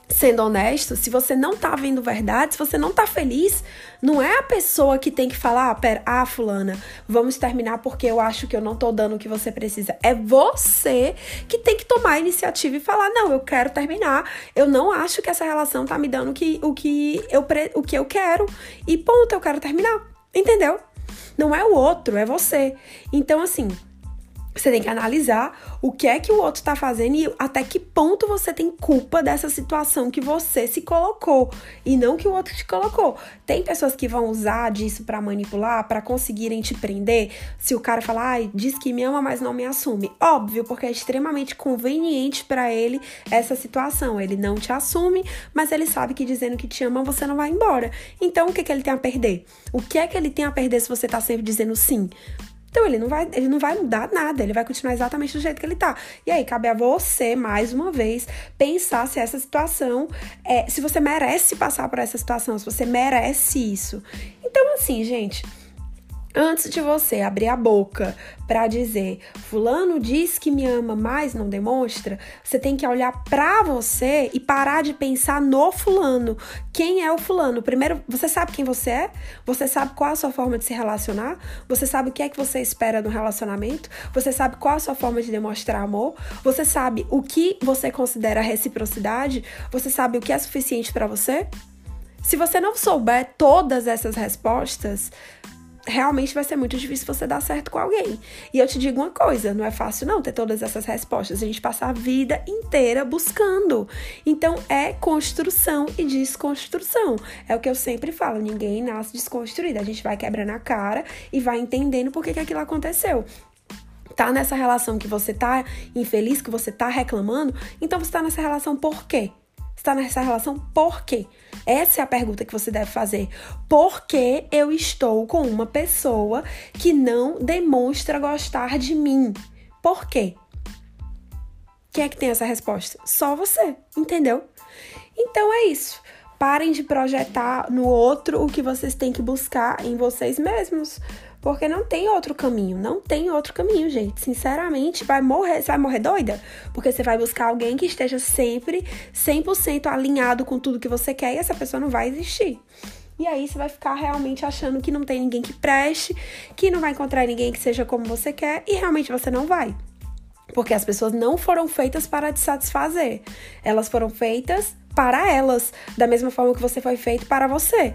sendo 0.10 0.41
honesto, 0.41 0.95
se 0.95 1.10
você 1.10 1.36
não 1.36 1.56
tá 1.56 1.76
vendo 1.76 2.02
verdade, 2.02 2.54
se 2.54 2.60
você 2.60 2.78
não 2.78 2.91
tá 2.91 3.06
feliz, 3.06 3.63
não 4.02 4.19
é 4.19 4.39
a 4.39 4.43
pessoa 4.43 4.98
que 4.98 5.12
tem 5.12 5.30
que 5.30 5.38
falar, 5.38 5.69
ah, 5.69 5.76
pera, 5.76 6.02
ah, 6.04 6.26
fulana, 6.26 6.76
vamos 7.08 7.38
terminar 7.38 7.78
porque 7.78 8.08
eu 8.08 8.19
acho 8.19 8.48
que 8.48 8.56
eu 8.56 8.62
não 8.62 8.76
tô 8.76 8.91
dando 8.91 9.15
o 9.15 9.19
que 9.19 9.28
você 9.28 9.52
precisa. 9.52 9.95
É 10.02 10.15
você 10.15 11.15
que 11.48 11.60
tem 11.60 11.78
que 11.78 11.86
tomar 11.86 12.13
a 12.13 12.19
iniciativa 12.19 12.78
e 12.78 12.80
falar, 12.80 13.10
não, 13.10 13.32
eu 13.32 13.39
quero 13.39 13.69
terminar. 13.69 14.28
Eu 14.56 14.67
não 14.67 14.91
acho 14.91 15.22
que 15.22 15.30
essa 15.30 15.45
relação 15.45 15.86
tá 15.86 15.98
me 15.98 16.08
dando 16.08 16.34
que, 16.34 16.60
o, 16.63 16.74
que 16.74 17.24
eu, 17.30 17.45
o 17.76 17.84
que 17.84 17.98
eu 17.98 18.06
quero. 18.06 18.48
E 18.88 18.98
ponto, 18.98 19.34
eu 19.34 19.39
quero 19.39 19.60
terminar. 19.60 20.08
Entendeu? 20.34 20.80
Não 21.38 21.54
é 21.54 21.63
o 21.63 21.74
outro, 21.74 22.17
é 22.17 22.26
você. 22.26 22.76
Então, 23.13 23.41
assim, 23.41 23.67
você 24.62 24.72
tem 24.72 24.82
que 24.82 24.89
analisar 24.89 25.80
o 25.82 25.91
que 25.91 26.08
é 26.08 26.19
que 26.19 26.32
o 26.32 26.41
outro 26.41 26.63
tá 26.63 26.76
fazendo 26.76 27.15
e 27.15 27.34
até 27.38 27.63
que 27.63 27.80
ponto 27.80 28.28
você 28.28 28.54
tem 28.54 28.72
culpa 28.72 29.24
dessa 29.24 29.50
situação 29.50 30.12
que 30.12 30.22
você 30.22 30.67
se 30.67 30.82
colocou 30.82 31.52
e 31.86 31.95
não 31.95 32.17
que 32.17 32.28
o 32.28 32.32
outro 32.34 32.56
te 32.56 32.65
colocou. 32.65 33.17
Tem 33.45 33.63
pessoas 33.63 33.95
que 33.95 34.08
vão 34.08 34.26
usar 34.26 34.72
disso 34.72 35.04
para 35.04 35.22
manipular, 35.22 35.88
para 35.88 36.02
conseguirem 36.02 36.62
te 36.62 36.74
prender. 36.74 37.32
Se 37.58 37.76
o 37.76 37.80
cara 37.80 38.02
falar, 38.02 38.32
ai, 38.32 38.52
diz 38.54 38.78
que 38.78 38.93
me 38.93 39.04
ama, 39.04 39.22
mas 39.22 39.41
não 39.41 39.54
me 39.54 39.65
assume. 39.65 40.12
Óbvio, 40.19 40.63
porque 40.63 40.86
é 40.86 40.91
extremamente 40.91 41.56
conveniente 41.56 42.43
para 42.45 42.72
ele 42.74 43.00
essa 43.32 43.56
situação. 43.56 44.19
Ele 44.19 44.36
não 44.36 44.56
te 44.56 44.72
assume, 44.72 45.24
mas 45.54 45.72
ele 45.72 45.86
sabe 45.86 46.13
que 46.13 46.26
dizendo 46.26 46.58
que 46.58 46.67
te 46.67 46.84
ama, 46.84 47.04
você 47.04 47.26
não 47.26 47.36
vai 47.36 47.50
embora. 47.50 47.91
Então, 48.22 48.48
o 48.48 48.54
que, 48.54 48.63
que 48.63 48.72
ele 48.72 48.84
tem 48.84 48.93
a 48.93 48.98
perder? 48.98 49.45
O 49.72 49.82
que 49.82 49.98
é 49.98 50.08
que 50.08 50.17
ele 50.17 50.30
tem 50.30 50.45
a 50.45 50.52
perder 50.52 50.80
se 50.80 50.89
você 50.89 51.08
tá 51.08 51.22
sempre 51.22 51.43
dizendo 51.43 51.76
sim? 51.76 52.10
Então 52.69 52.86
ele 52.86 52.97
não 52.97 53.08
vai, 53.08 53.27
ele 53.34 53.47
não 53.47 53.60
vai 53.60 53.75
mudar 53.75 54.10
nada, 54.12 54.43
ele 54.43 54.53
vai 54.53 54.63
continuar 54.65 54.93
exatamente 54.93 55.34
do 55.34 55.41
jeito 55.41 55.60
que 55.60 55.65
ele 55.65 55.75
tá. 55.75 55.95
E 56.25 56.32
aí 56.32 56.45
cabe 56.45 56.67
a 56.67 56.73
você, 56.73 57.36
mais 57.36 57.73
uma 57.73 57.91
vez, 57.91 58.27
pensar 58.58 59.08
se 59.08 59.19
essa 59.19 59.39
situação 59.39 60.08
é, 60.45 60.69
se 60.69 60.82
você 60.82 60.99
merece 60.99 61.55
passar 61.55 61.88
por 61.89 61.99
essa 61.99 62.17
situação, 62.17 62.58
se 62.58 62.65
você 62.65 62.86
merece 62.86 63.60
isso. 63.73 64.03
Então 64.43 64.73
assim, 64.75 65.03
gente, 65.03 65.43
Antes 66.41 66.69
de 66.69 66.80
você 66.80 67.19
abrir 67.19 67.49
a 67.49 67.56
boca 67.58 68.15
para 68.47 68.65
dizer 68.65 69.19
fulano 69.49 69.99
diz 69.99 70.39
que 70.39 70.49
me 70.49 70.65
ama, 70.65 70.95
mas 70.95 71.34
não 71.34 71.49
demonstra, 71.49 72.17
você 72.41 72.58
tem 72.58 72.78
que 72.78 72.88
olhar 72.88 73.25
para 73.25 73.62
você 73.63 74.30
e 74.34 74.39
parar 74.39 74.82
de 74.82 74.93
pensar 74.93 75.41
no 75.41 75.69
fulano. 75.69 76.38
Quem 76.71 77.04
é 77.04 77.12
o 77.12 77.17
fulano? 77.17 77.62
Primeiro, 77.62 78.02
você 78.08 78.30
sabe 78.30 78.54
quem 78.54 78.63
você 78.63 78.89
é? 78.89 79.12
Você 79.45 79.67
sabe 79.67 79.93
qual 79.95 80.13
a 80.13 80.15
sua 80.15 80.32
forma 80.32 80.58
de 80.58 80.63
se 80.63 80.73
relacionar? 80.73 81.38
Você 81.67 81.86
sabe 81.86 82.10
o 82.10 82.13
que 82.13 82.23
é 82.23 82.30
que 82.30 82.38
você 82.38 82.62
espera 82.62 83.02
no 83.02 83.10
relacionamento? 83.10 83.89
Você 84.13 84.32
sabe 84.32 84.56
qual 84.56 84.78
a 84.78 84.80
sua 84.80 84.95
forma 84.95 85.21
de 85.21 85.30
demonstrar 85.30 85.82
amor? 85.82 86.15
Você 86.41 86.63
sabe 86.63 87.06
o 87.10 87.21
que 87.21 87.60
você 87.62 87.91
considera 87.91 88.39
reciprocidade? 88.39 89.43
Você 89.73 89.89
sabe 89.89 90.17
o 90.17 90.21
que 90.21 90.32
é 90.32 90.39
suficiente 90.39 90.93
para 90.93 91.06
você? 91.06 91.49
Se 92.23 92.38
você 92.38 92.62
não 92.62 92.78
souber 92.78 93.34
todas 93.38 93.88
essas 93.88 94.15
respostas, 94.15 95.12
realmente 95.89 96.34
vai 96.34 96.43
ser 96.43 96.56
muito 96.56 96.78
difícil 96.78 97.06
você 97.06 97.28
dar 97.28 97.41
certo 97.41 97.71
com 97.71 97.80
alguém. 97.80 98.19
E 98.54 98.60
eu 98.60 98.67
te 98.67 98.80
digo 98.80 99.02
uma 99.02 99.10
coisa, 99.10 99.54
não 99.54 99.65
é 99.65 99.71
fácil 99.71 100.08
não 100.08 100.21
ter 100.21 100.32
todas 100.32 100.62
essas 100.62 100.86
respostas. 100.86 101.41
A 101.43 101.45
gente 101.45 101.60
passa 101.60 101.88
a 101.88 101.91
vida 101.91 102.41
inteira 102.47 103.04
buscando. 103.04 103.88
Então 104.25 104.56
é 104.69 104.93
construção 104.93 105.86
e 105.97 106.06
desconstrução. 106.06 107.15
É 107.47 107.56
o 107.56 107.60
que 107.60 107.69
eu 107.69 107.75
sempre 107.75 108.12
falo, 108.12 108.39
ninguém 108.39 108.84
nasce 108.84 109.13
desconstruído. 109.13 109.80
A 109.80 109.84
gente 109.84 110.04
vai 110.04 110.15
quebrando 110.15 110.52
a 110.52 110.60
cara 110.60 111.04
e 111.34 111.39
vai 111.39 111.60
entendendo 111.60 112.12
por 112.12 112.23
que, 112.23 112.34
que 112.34 112.39
aquilo 112.39 112.60
aconteceu 112.60 113.25
tá 114.15 114.34
nessa 114.34 114.54
relação 114.54 114.97
que 114.97 115.08
você 115.08 115.34
tá 115.34 115.63
infeliz, 115.95 116.41
que 116.41 116.52
você 116.52 116.73
tá 116.73 116.89
reclamando, 116.89 117.56
então 117.80 117.97
você 117.97 118.12
tá 118.12 118.21
nessa 118.21 118.41
relação 118.41 118.75
por 118.75 119.08
quê? 119.08 119.32
Está 119.80 119.96
nessa 119.96 120.22
relação 120.22 120.60
por 120.74 121.04
quê? 121.04 121.26
Essa 121.65 122.02
é 122.02 122.04
a 122.04 122.08
pergunta 122.08 122.46
que 122.46 122.52
você 122.52 122.70
deve 122.70 122.92
fazer. 122.92 123.30
Por 123.68 124.06
que 124.06 124.46
eu 124.52 124.72
estou 124.72 125.26
com 125.26 125.42
uma 125.42 125.65
pessoa 125.65 126.44
que 126.74 126.92
não 126.94 127.39
demonstra 127.39 128.20
gostar 128.20 128.78
de 128.78 128.94
mim? 128.94 129.34
Por 129.82 130.08
quê? 130.08 130.36
Quem 131.92 132.04
é 132.04 132.10
que 132.10 132.18
tem 132.18 132.30
essa 132.30 132.46
resposta? 132.46 133.00
Só 133.06 133.36
você, 133.36 133.76
entendeu? 133.98 134.44
Então 135.18 135.52
é 135.54 135.65
isso. 135.65 136.02
Parem 136.38 136.72
de 136.72 136.84
projetar 136.84 137.72
no 137.72 137.86
outro 137.86 138.44
o 138.44 138.48
que 138.48 138.62
vocês 138.62 138.96
têm 138.96 139.12
que 139.12 139.22
buscar 139.22 139.84
em 139.84 139.96
vocês 139.96 140.38
mesmos. 140.38 141.00
Porque 141.41 141.69
não 141.69 141.86
tem 141.86 142.10
outro 142.10 142.36
caminho, 142.36 142.78
não 142.78 142.99
tem 142.99 143.32
outro 143.32 143.54
caminho, 143.54 143.89
gente. 143.89 144.19
Sinceramente, 144.19 145.06
vai 145.06 145.21
morrer, 145.21 145.62
você 145.62 145.67
vai 145.67 145.78
morrer 145.78 145.99
doida? 145.99 146.41
Porque 146.73 146.91
você 146.91 147.02
vai 147.02 147.17
buscar 147.17 147.47
alguém 147.47 147.78
que 147.78 147.86
esteja 147.86 148.19
sempre 148.19 148.86
100% 149.13 149.88
alinhado 149.88 150.43
com 150.43 150.60
tudo 150.60 150.80
que 150.80 150.88
você 150.88 151.13
quer 151.13 151.34
e 151.34 151.38
essa 151.38 151.56
pessoa 151.56 151.80
não 151.80 151.89
vai 151.89 152.10
existir. 152.10 152.60
E 153.17 153.28
aí 153.28 153.47
você 153.47 153.58
vai 153.58 153.69
ficar 153.69 153.95
realmente 153.95 154.45
achando 154.45 154.82
que 154.82 154.91
não 154.91 155.04
tem 155.04 155.19
ninguém 155.19 155.41
que 155.41 155.54
preste, 155.54 156.15
que 156.56 156.71
não 156.71 156.80
vai 156.80 156.91
encontrar 156.91 157.25
ninguém 157.25 157.52
que 157.52 157.60
seja 157.60 157.84
como 157.86 158.06
você 158.06 158.32
quer 158.34 158.63
e 158.67 158.75
realmente 158.75 159.12
você 159.12 159.32
não 159.32 159.45
vai. 159.45 159.75
Porque 160.54 160.73
as 160.73 160.84
pessoas 160.84 161.13
não 161.13 161.38
foram 161.38 161.67
feitas 161.67 162.08
para 162.08 162.34
te 162.34 162.39
satisfazer. 162.39 163.21
Elas 163.63 163.88
foram 163.88 164.10
feitas 164.10 164.75
para 164.95 165.32
elas, 165.32 165.71
da 165.97 166.08
mesma 166.08 166.32
forma 166.32 166.54
que 166.54 166.62
você 166.62 166.82
foi 166.82 166.97
feito 166.97 167.25
para 167.25 167.47
você. 167.47 167.93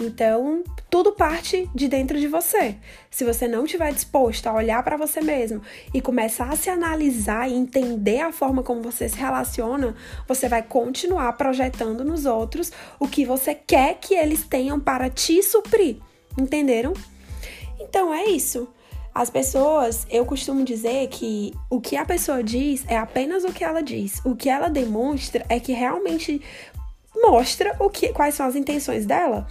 Então, 0.00 0.64
tudo 0.88 1.12
parte 1.12 1.68
de 1.74 1.86
dentro 1.86 2.18
de 2.18 2.26
você. 2.26 2.76
Se 3.10 3.22
você 3.22 3.46
não 3.46 3.66
estiver 3.66 3.92
disposto 3.92 4.46
a 4.46 4.54
olhar 4.54 4.82
para 4.82 4.96
você 4.96 5.20
mesmo 5.20 5.60
e 5.92 6.00
começar 6.00 6.48
a 6.50 6.56
se 6.56 6.70
analisar 6.70 7.50
e 7.50 7.54
entender 7.54 8.20
a 8.20 8.32
forma 8.32 8.62
como 8.62 8.80
você 8.80 9.10
se 9.10 9.16
relaciona, 9.16 9.94
você 10.26 10.48
vai 10.48 10.62
continuar 10.62 11.34
projetando 11.34 12.02
nos 12.02 12.24
outros 12.24 12.72
o 12.98 13.06
que 13.06 13.26
você 13.26 13.54
quer 13.54 13.98
que 14.00 14.14
eles 14.14 14.42
tenham 14.42 14.80
para 14.80 15.10
te 15.10 15.42
suprir. 15.42 15.98
Entenderam? 16.38 16.94
Então 17.78 18.14
é 18.14 18.24
isso. 18.24 18.68
As 19.14 19.28
pessoas, 19.28 20.06
eu 20.08 20.24
costumo 20.24 20.64
dizer 20.64 21.08
que 21.08 21.52
o 21.68 21.78
que 21.78 21.96
a 21.96 22.06
pessoa 22.06 22.42
diz 22.42 22.84
é 22.88 22.96
apenas 22.96 23.44
o 23.44 23.52
que 23.52 23.64
ela 23.64 23.82
diz. 23.82 24.22
O 24.24 24.34
que 24.34 24.48
ela 24.48 24.70
demonstra 24.70 25.44
é 25.48 25.60
que 25.60 25.72
realmente 25.72 26.40
mostra 27.14 27.76
o 27.78 27.90
que, 27.90 28.14
quais 28.14 28.34
são 28.34 28.46
as 28.46 28.56
intenções 28.56 29.04
dela 29.04 29.46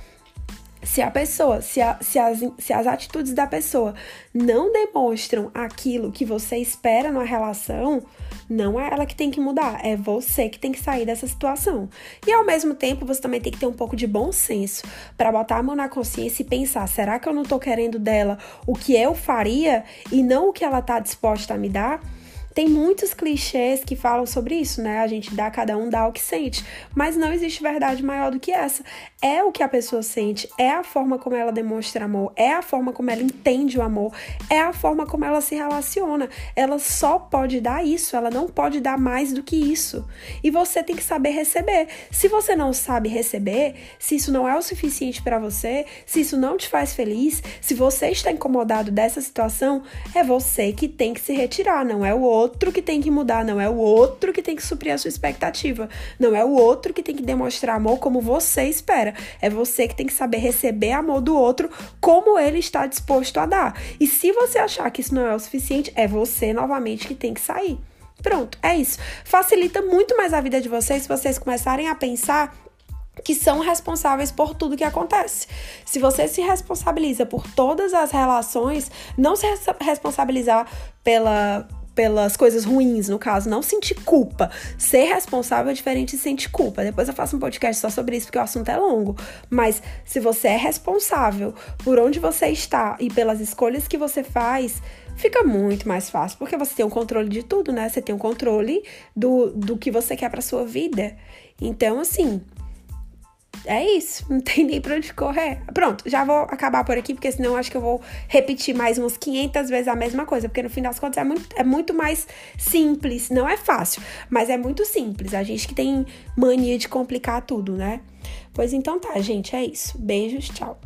se 0.82 1.02
a 1.02 1.12
pessoa, 1.12 1.62
se, 1.62 1.82
a, 1.82 1.98
se, 2.02 2.18
as, 2.18 2.40
se 2.58 2.72
as 2.74 2.88
atitudes 2.88 3.34
da 3.34 3.46
pessoa 3.46 3.94
não 4.34 4.72
demonstram 4.72 5.52
aquilo 5.54 6.12
que 6.12 6.24
você 6.24 6.58
espera 6.58 7.12
numa 7.12 7.26
relação, 7.26 8.02
não 8.50 8.80
é 8.80 8.90
ela 8.92 9.06
que 9.06 9.16
tem 9.16 9.30
que 9.30 9.40
mudar, 9.40 9.86
é 9.86 9.96
você 9.96 10.50
que 10.50 10.58
tem 10.58 10.72
que 10.72 10.80
sair 10.80 11.06
dessa 11.06 11.28
situação. 11.28 11.90
E 12.26 12.32
ao 12.32 12.46
mesmo 12.46 12.74
tempo, 12.74 13.06
você 13.06 13.22
também 13.22 13.42
tem 13.42 13.52
que 13.52 13.60
ter 13.60 13.68
um 13.68 13.74
pouco 13.74 13.96
de 13.96 14.08
bom 14.08 14.32
senso 14.32 14.84
para 15.18 15.32
botar 15.32 15.58
a 15.58 15.64
mão 15.64 15.76
na 15.76 15.90
consciência 15.90 16.42
e 16.42 16.46
pensar: 16.46 16.88
será 16.88 17.20
que 17.20 17.28
eu 17.28 17.34
não 17.34 17.44
tô 17.44 17.60
querendo 17.60 18.00
dela 18.00 18.38
o 18.66 18.74
que 18.74 18.96
eu 18.96 19.14
faria 19.14 19.84
e 20.12 20.24
não 20.24 20.50
o 20.50 20.54
que 20.54 20.64
ela 20.64 20.82
tá 20.82 21.00
disposta 21.00 21.54
a 21.54 21.58
me 21.58 21.70
dar? 21.70 22.02
Tem 22.54 22.68
muitos 22.68 23.14
clichês 23.14 23.84
que 23.86 23.96
falam 23.96 24.26
sobre 24.26 24.56
isso, 24.56 24.82
né? 24.82 25.00
A 25.00 25.08
gente 25.08 25.34
dá, 25.34 25.50
cada 25.52 25.78
um 25.78 25.90
dá 25.90 26.08
o 26.08 26.12
que 26.12 26.20
sente. 26.20 26.66
Mas 26.96 27.16
não 27.16 27.32
existe 27.32 27.62
verdade 27.62 28.04
maior 28.04 28.32
do 28.32 28.40
que 28.40 28.52
essa. 28.52 28.84
É 29.22 29.44
o 29.44 29.52
que 29.52 29.62
a 29.62 29.68
pessoa 29.68 30.02
sente, 30.02 30.50
é 30.58 30.70
a 30.70 30.82
forma 30.82 31.20
como 31.20 31.36
ela 31.36 31.52
demonstra 31.52 32.06
amor, 32.06 32.32
é 32.38 32.54
a 32.54 32.62
forma 32.62 32.94
como 32.94 33.12
ela 33.12 33.22
entende 33.22 33.78
o 33.78 33.82
amor, 33.82 34.14
é 34.50 34.62
a 34.62 34.72
forma 34.72 35.06
como 35.06 35.26
ela 35.26 35.42
se 35.42 35.56
relaciona. 35.56 36.30
Ela 36.56 36.80
só 36.80 37.20
pode 37.20 37.60
dar 37.60 37.86
isso, 37.86 38.16
ela 38.16 38.30
não 38.30 38.48
pode 38.48 38.80
dar 38.80 38.98
mais 38.98 39.34
do 39.34 39.44
que 39.44 39.58
isso. 39.58 40.08
E 40.42 40.50
você 40.50 40.82
tem 40.82 40.96
que 40.96 41.04
saber 41.04 41.32
receber. 41.32 41.90
Se 42.10 42.30
você 42.30 42.56
não 42.56 42.72
sabe 42.72 43.10
receber, 43.10 43.76
se 44.00 44.16
isso 44.16 44.32
não 44.32 44.48
é 44.48 44.58
o 44.58 44.62
suficiente 44.62 45.22
para 45.22 45.38
você, 45.38 45.86
se 46.06 46.22
isso 46.22 46.38
não 46.38 46.56
te 46.56 46.70
faz 46.70 46.94
feliz, 46.94 47.44
se 47.60 47.74
você 47.74 48.12
está 48.12 48.32
incomodado 48.32 48.90
dessa 48.90 49.20
situação, 49.20 49.84
é 50.16 50.24
você 50.24 50.72
que 50.72 50.88
tem 50.88 51.14
que 51.14 51.20
se 51.20 51.34
retirar, 51.34 51.84
não 51.84 52.06
é 52.06 52.14
o 52.14 52.22
outro 52.22 52.72
que 52.72 52.82
tem 52.82 53.02
que 53.02 53.12
mudar, 53.12 53.44
não 53.44 53.60
é 53.60 53.68
o 53.68 53.76
outro 53.76 54.32
que 54.32 54.42
tem 54.42 54.56
que 54.56 54.64
suprir 54.64 54.94
a 54.94 54.98
sua 54.98 55.10
expectativa, 55.10 55.90
não 56.18 56.34
é 56.34 56.46
o 56.46 56.52
outro 56.52 56.94
que 56.94 57.04
tem 57.04 57.14
que 57.14 57.22
demonstrar 57.22 57.76
amor 57.76 58.00
como 58.00 58.22
você 58.22 58.64
espera. 58.64 59.09
É 59.42 59.50
você 59.50 59.88
que 59.88 59.96
tem 59.96 60.06
que 60.06 60.14
saber 60.14 60.38
receber 60.38 60.92
amor 60.92 61.22
do 61.22 61.36
outro 61.36 61.70
como 62.00 62.38
ele 62.38 62.60
está 62.60 62.88
disposto 62.88 63.38
a 63.40 63.46
dar. 63.46 63.80
E 64.00 64.08
se 64.08 64.32
você 64.32 64.60
achar 64.60 64.90
que 64.92 65.02
isso 65.02 65.14
não 65.14 65.26
é 65.26 65.36
o 65.36 65.40
suficiente, 65.40 65.92
é 65.96 66.08
você 66.08 66.54
novamente 66.54 67.08
que 67.08 67.16
tem 67.16 67.34
que 67.34 67.42
sair. 67.42 67.80
Pronto, 68.22 68.58
é 68.62 68.76
isso. 68.76 69.00
Facilita 69.24 69.82
muito 69.82 70.16
mais 70.18 70.34
a 70.34 70.42
vida 70.42 70.60
de 70.60 70.68
vocês 70.68 71.04
se 71.04 71.08
vocês 71.08 71.40
começarem 71.40 71.88
a 71.88 71.96
pensar 71.96 72.54
que 73.24 73.36
são 73.36 73.60
responsáveis 73.60 74.32
por 74.32 74.54
tudo 74.54 74.78
que 74.78 74.84
acontece. 74.84 75.48
Se 75.86 76.00
você 76.00 76.28
se 76.28 76.42
responsabiliza 76.42 77.26
por 77.26 77.44
todas 77.54 77.94
as 77.94 78.12
relações, 78.12 78.92
não 79.18 79.36
se 79.36 79.46
responsabilizar 79.82 80.68
pela 81.04 81.68
pelas 81.96 82.38
coisas 82.38 82.64
ruins, 82.64 83.10
no 83.10 83.20
caso, 83.20 83.50
não 83.50 83.62
sentir 83.62 83.96
culpa. 84.04 84.50
Ser 84.78 85.04
responsável 85.04 85.72
é 85.72 85.74
diferente 85.74 86.16
de 86.16 86.22
sentir 86.22 86.50
culpa. 86.50 86.84
Depois 86.84 87.08
eu 87.08 87.14
faço 87.14 87.36
um 87.36 87.40
podcast 87.40 87.82
só 87.82 87.90
sobre 87.90 88.18
isso, 88.18 88.28
porque 88.28 88.38
o 88.38 88.42
assunto 88.42 88.70
é 88.70 88.78
longo. 88.78 89.16
Mas 89.50 89.82
se 90.06 90.20
você 90.20 90.50
é 90.50 90.58
responsável 90.58 91.54
por 91.84 92.00
onde 92.00 92.20
você 92.20 92.48
está 92.48 92.98
e 93.00 93.10
pelas 93.10 93.40
escolhas 93.40 93.88
que 93.88 93.98
você 93.98 94.24
faz, 94.24 94.82
fica 95.16 95.44
muito 95.44 95.88
mais 95.88 96.10
fácil, 96.10 96.38
porque 96.38 96.56
você 96.56 96.76
tem 96.76 96.86
o 96.86 96.88
um 96.88 96.92
controle 96.92 97.28
de 97.28 97.44
tudo, 97.44 97.72
né? 97.72 97.90
Você 97.90 98.02
tem 98.02 98.14
o 98.14 98.18
um 98.18 98.20
controle 98.20 98.84
do, 99.16 99.52
do 99.52 99.78
que 99.78 99.92
você 99.92 100.16
quer 100.16 100.30
para 100.30 100.42
sua 100.42 100.66
vida. 100.66 101.16
Então, 101.62 102.00
assim, 102.00 102.42
é 103.66 103.84
isso, 103.98 104.26
não 104.30 104.42
tem 104.42 104.66
nem 104.66 104.82
pra 104.82 104.96
onde 104.96 105.14
correr. 105.14 105.62
Pronto, 105.74 106.10
já 106.10 106.24
vou 106.24 106.42
acabar 106.44 106.84
por 106.84 106.98
aqui, 106.98 107.14
porque 107.14 107.32
senão 107.32 107.56
acho 107.56 107.70
que 107.72 107.78
eu 107.78 107.82
vou 107.82 108.02
repetir 108.28 108.76
mais 108.76 108.98
umas 108.98 109.18
500 109.18 109.70
vezes 109.70 109.88
a 109.88 109.96
mesma 109.96 110.26
coisa, 110.26 110.48
porque 110.48 110.64
no 110.64 110.70
fim 110.70 110.82
das 110.82 111.00
contas 111.00 111.18
é 111.18 111.24
muito, 111.24 111.56
é 111.56 111.64
muito 111.64 111.94
mais 111.94 112.28
simples. 112.58 113.30
Não 113.30 113.48
é 113.48 113.58
fácil, 113.58 114.02
mas 114.30 114.50
é 114.50 114.58
muito 114.58 114.86
simples. 114.86 115.34
A 115.34 115.44
gente 115.44 115.68
que 115.68 115.76
tem 115.76 116.06
mania 116.36 116.78
de 116.78 116.88
complicar 116.88 117.42
tudo, 117.42 117.76
né? 117.76 118.02
Pois 118.54 118.74
então 118.74 119.00
tá, 119.00 119.20
gente, 119.20 119.56
é 119.56 119.64
isso. 119.64 119.98
Beijos, 119.98 120.50
tchau. 120.50 120.80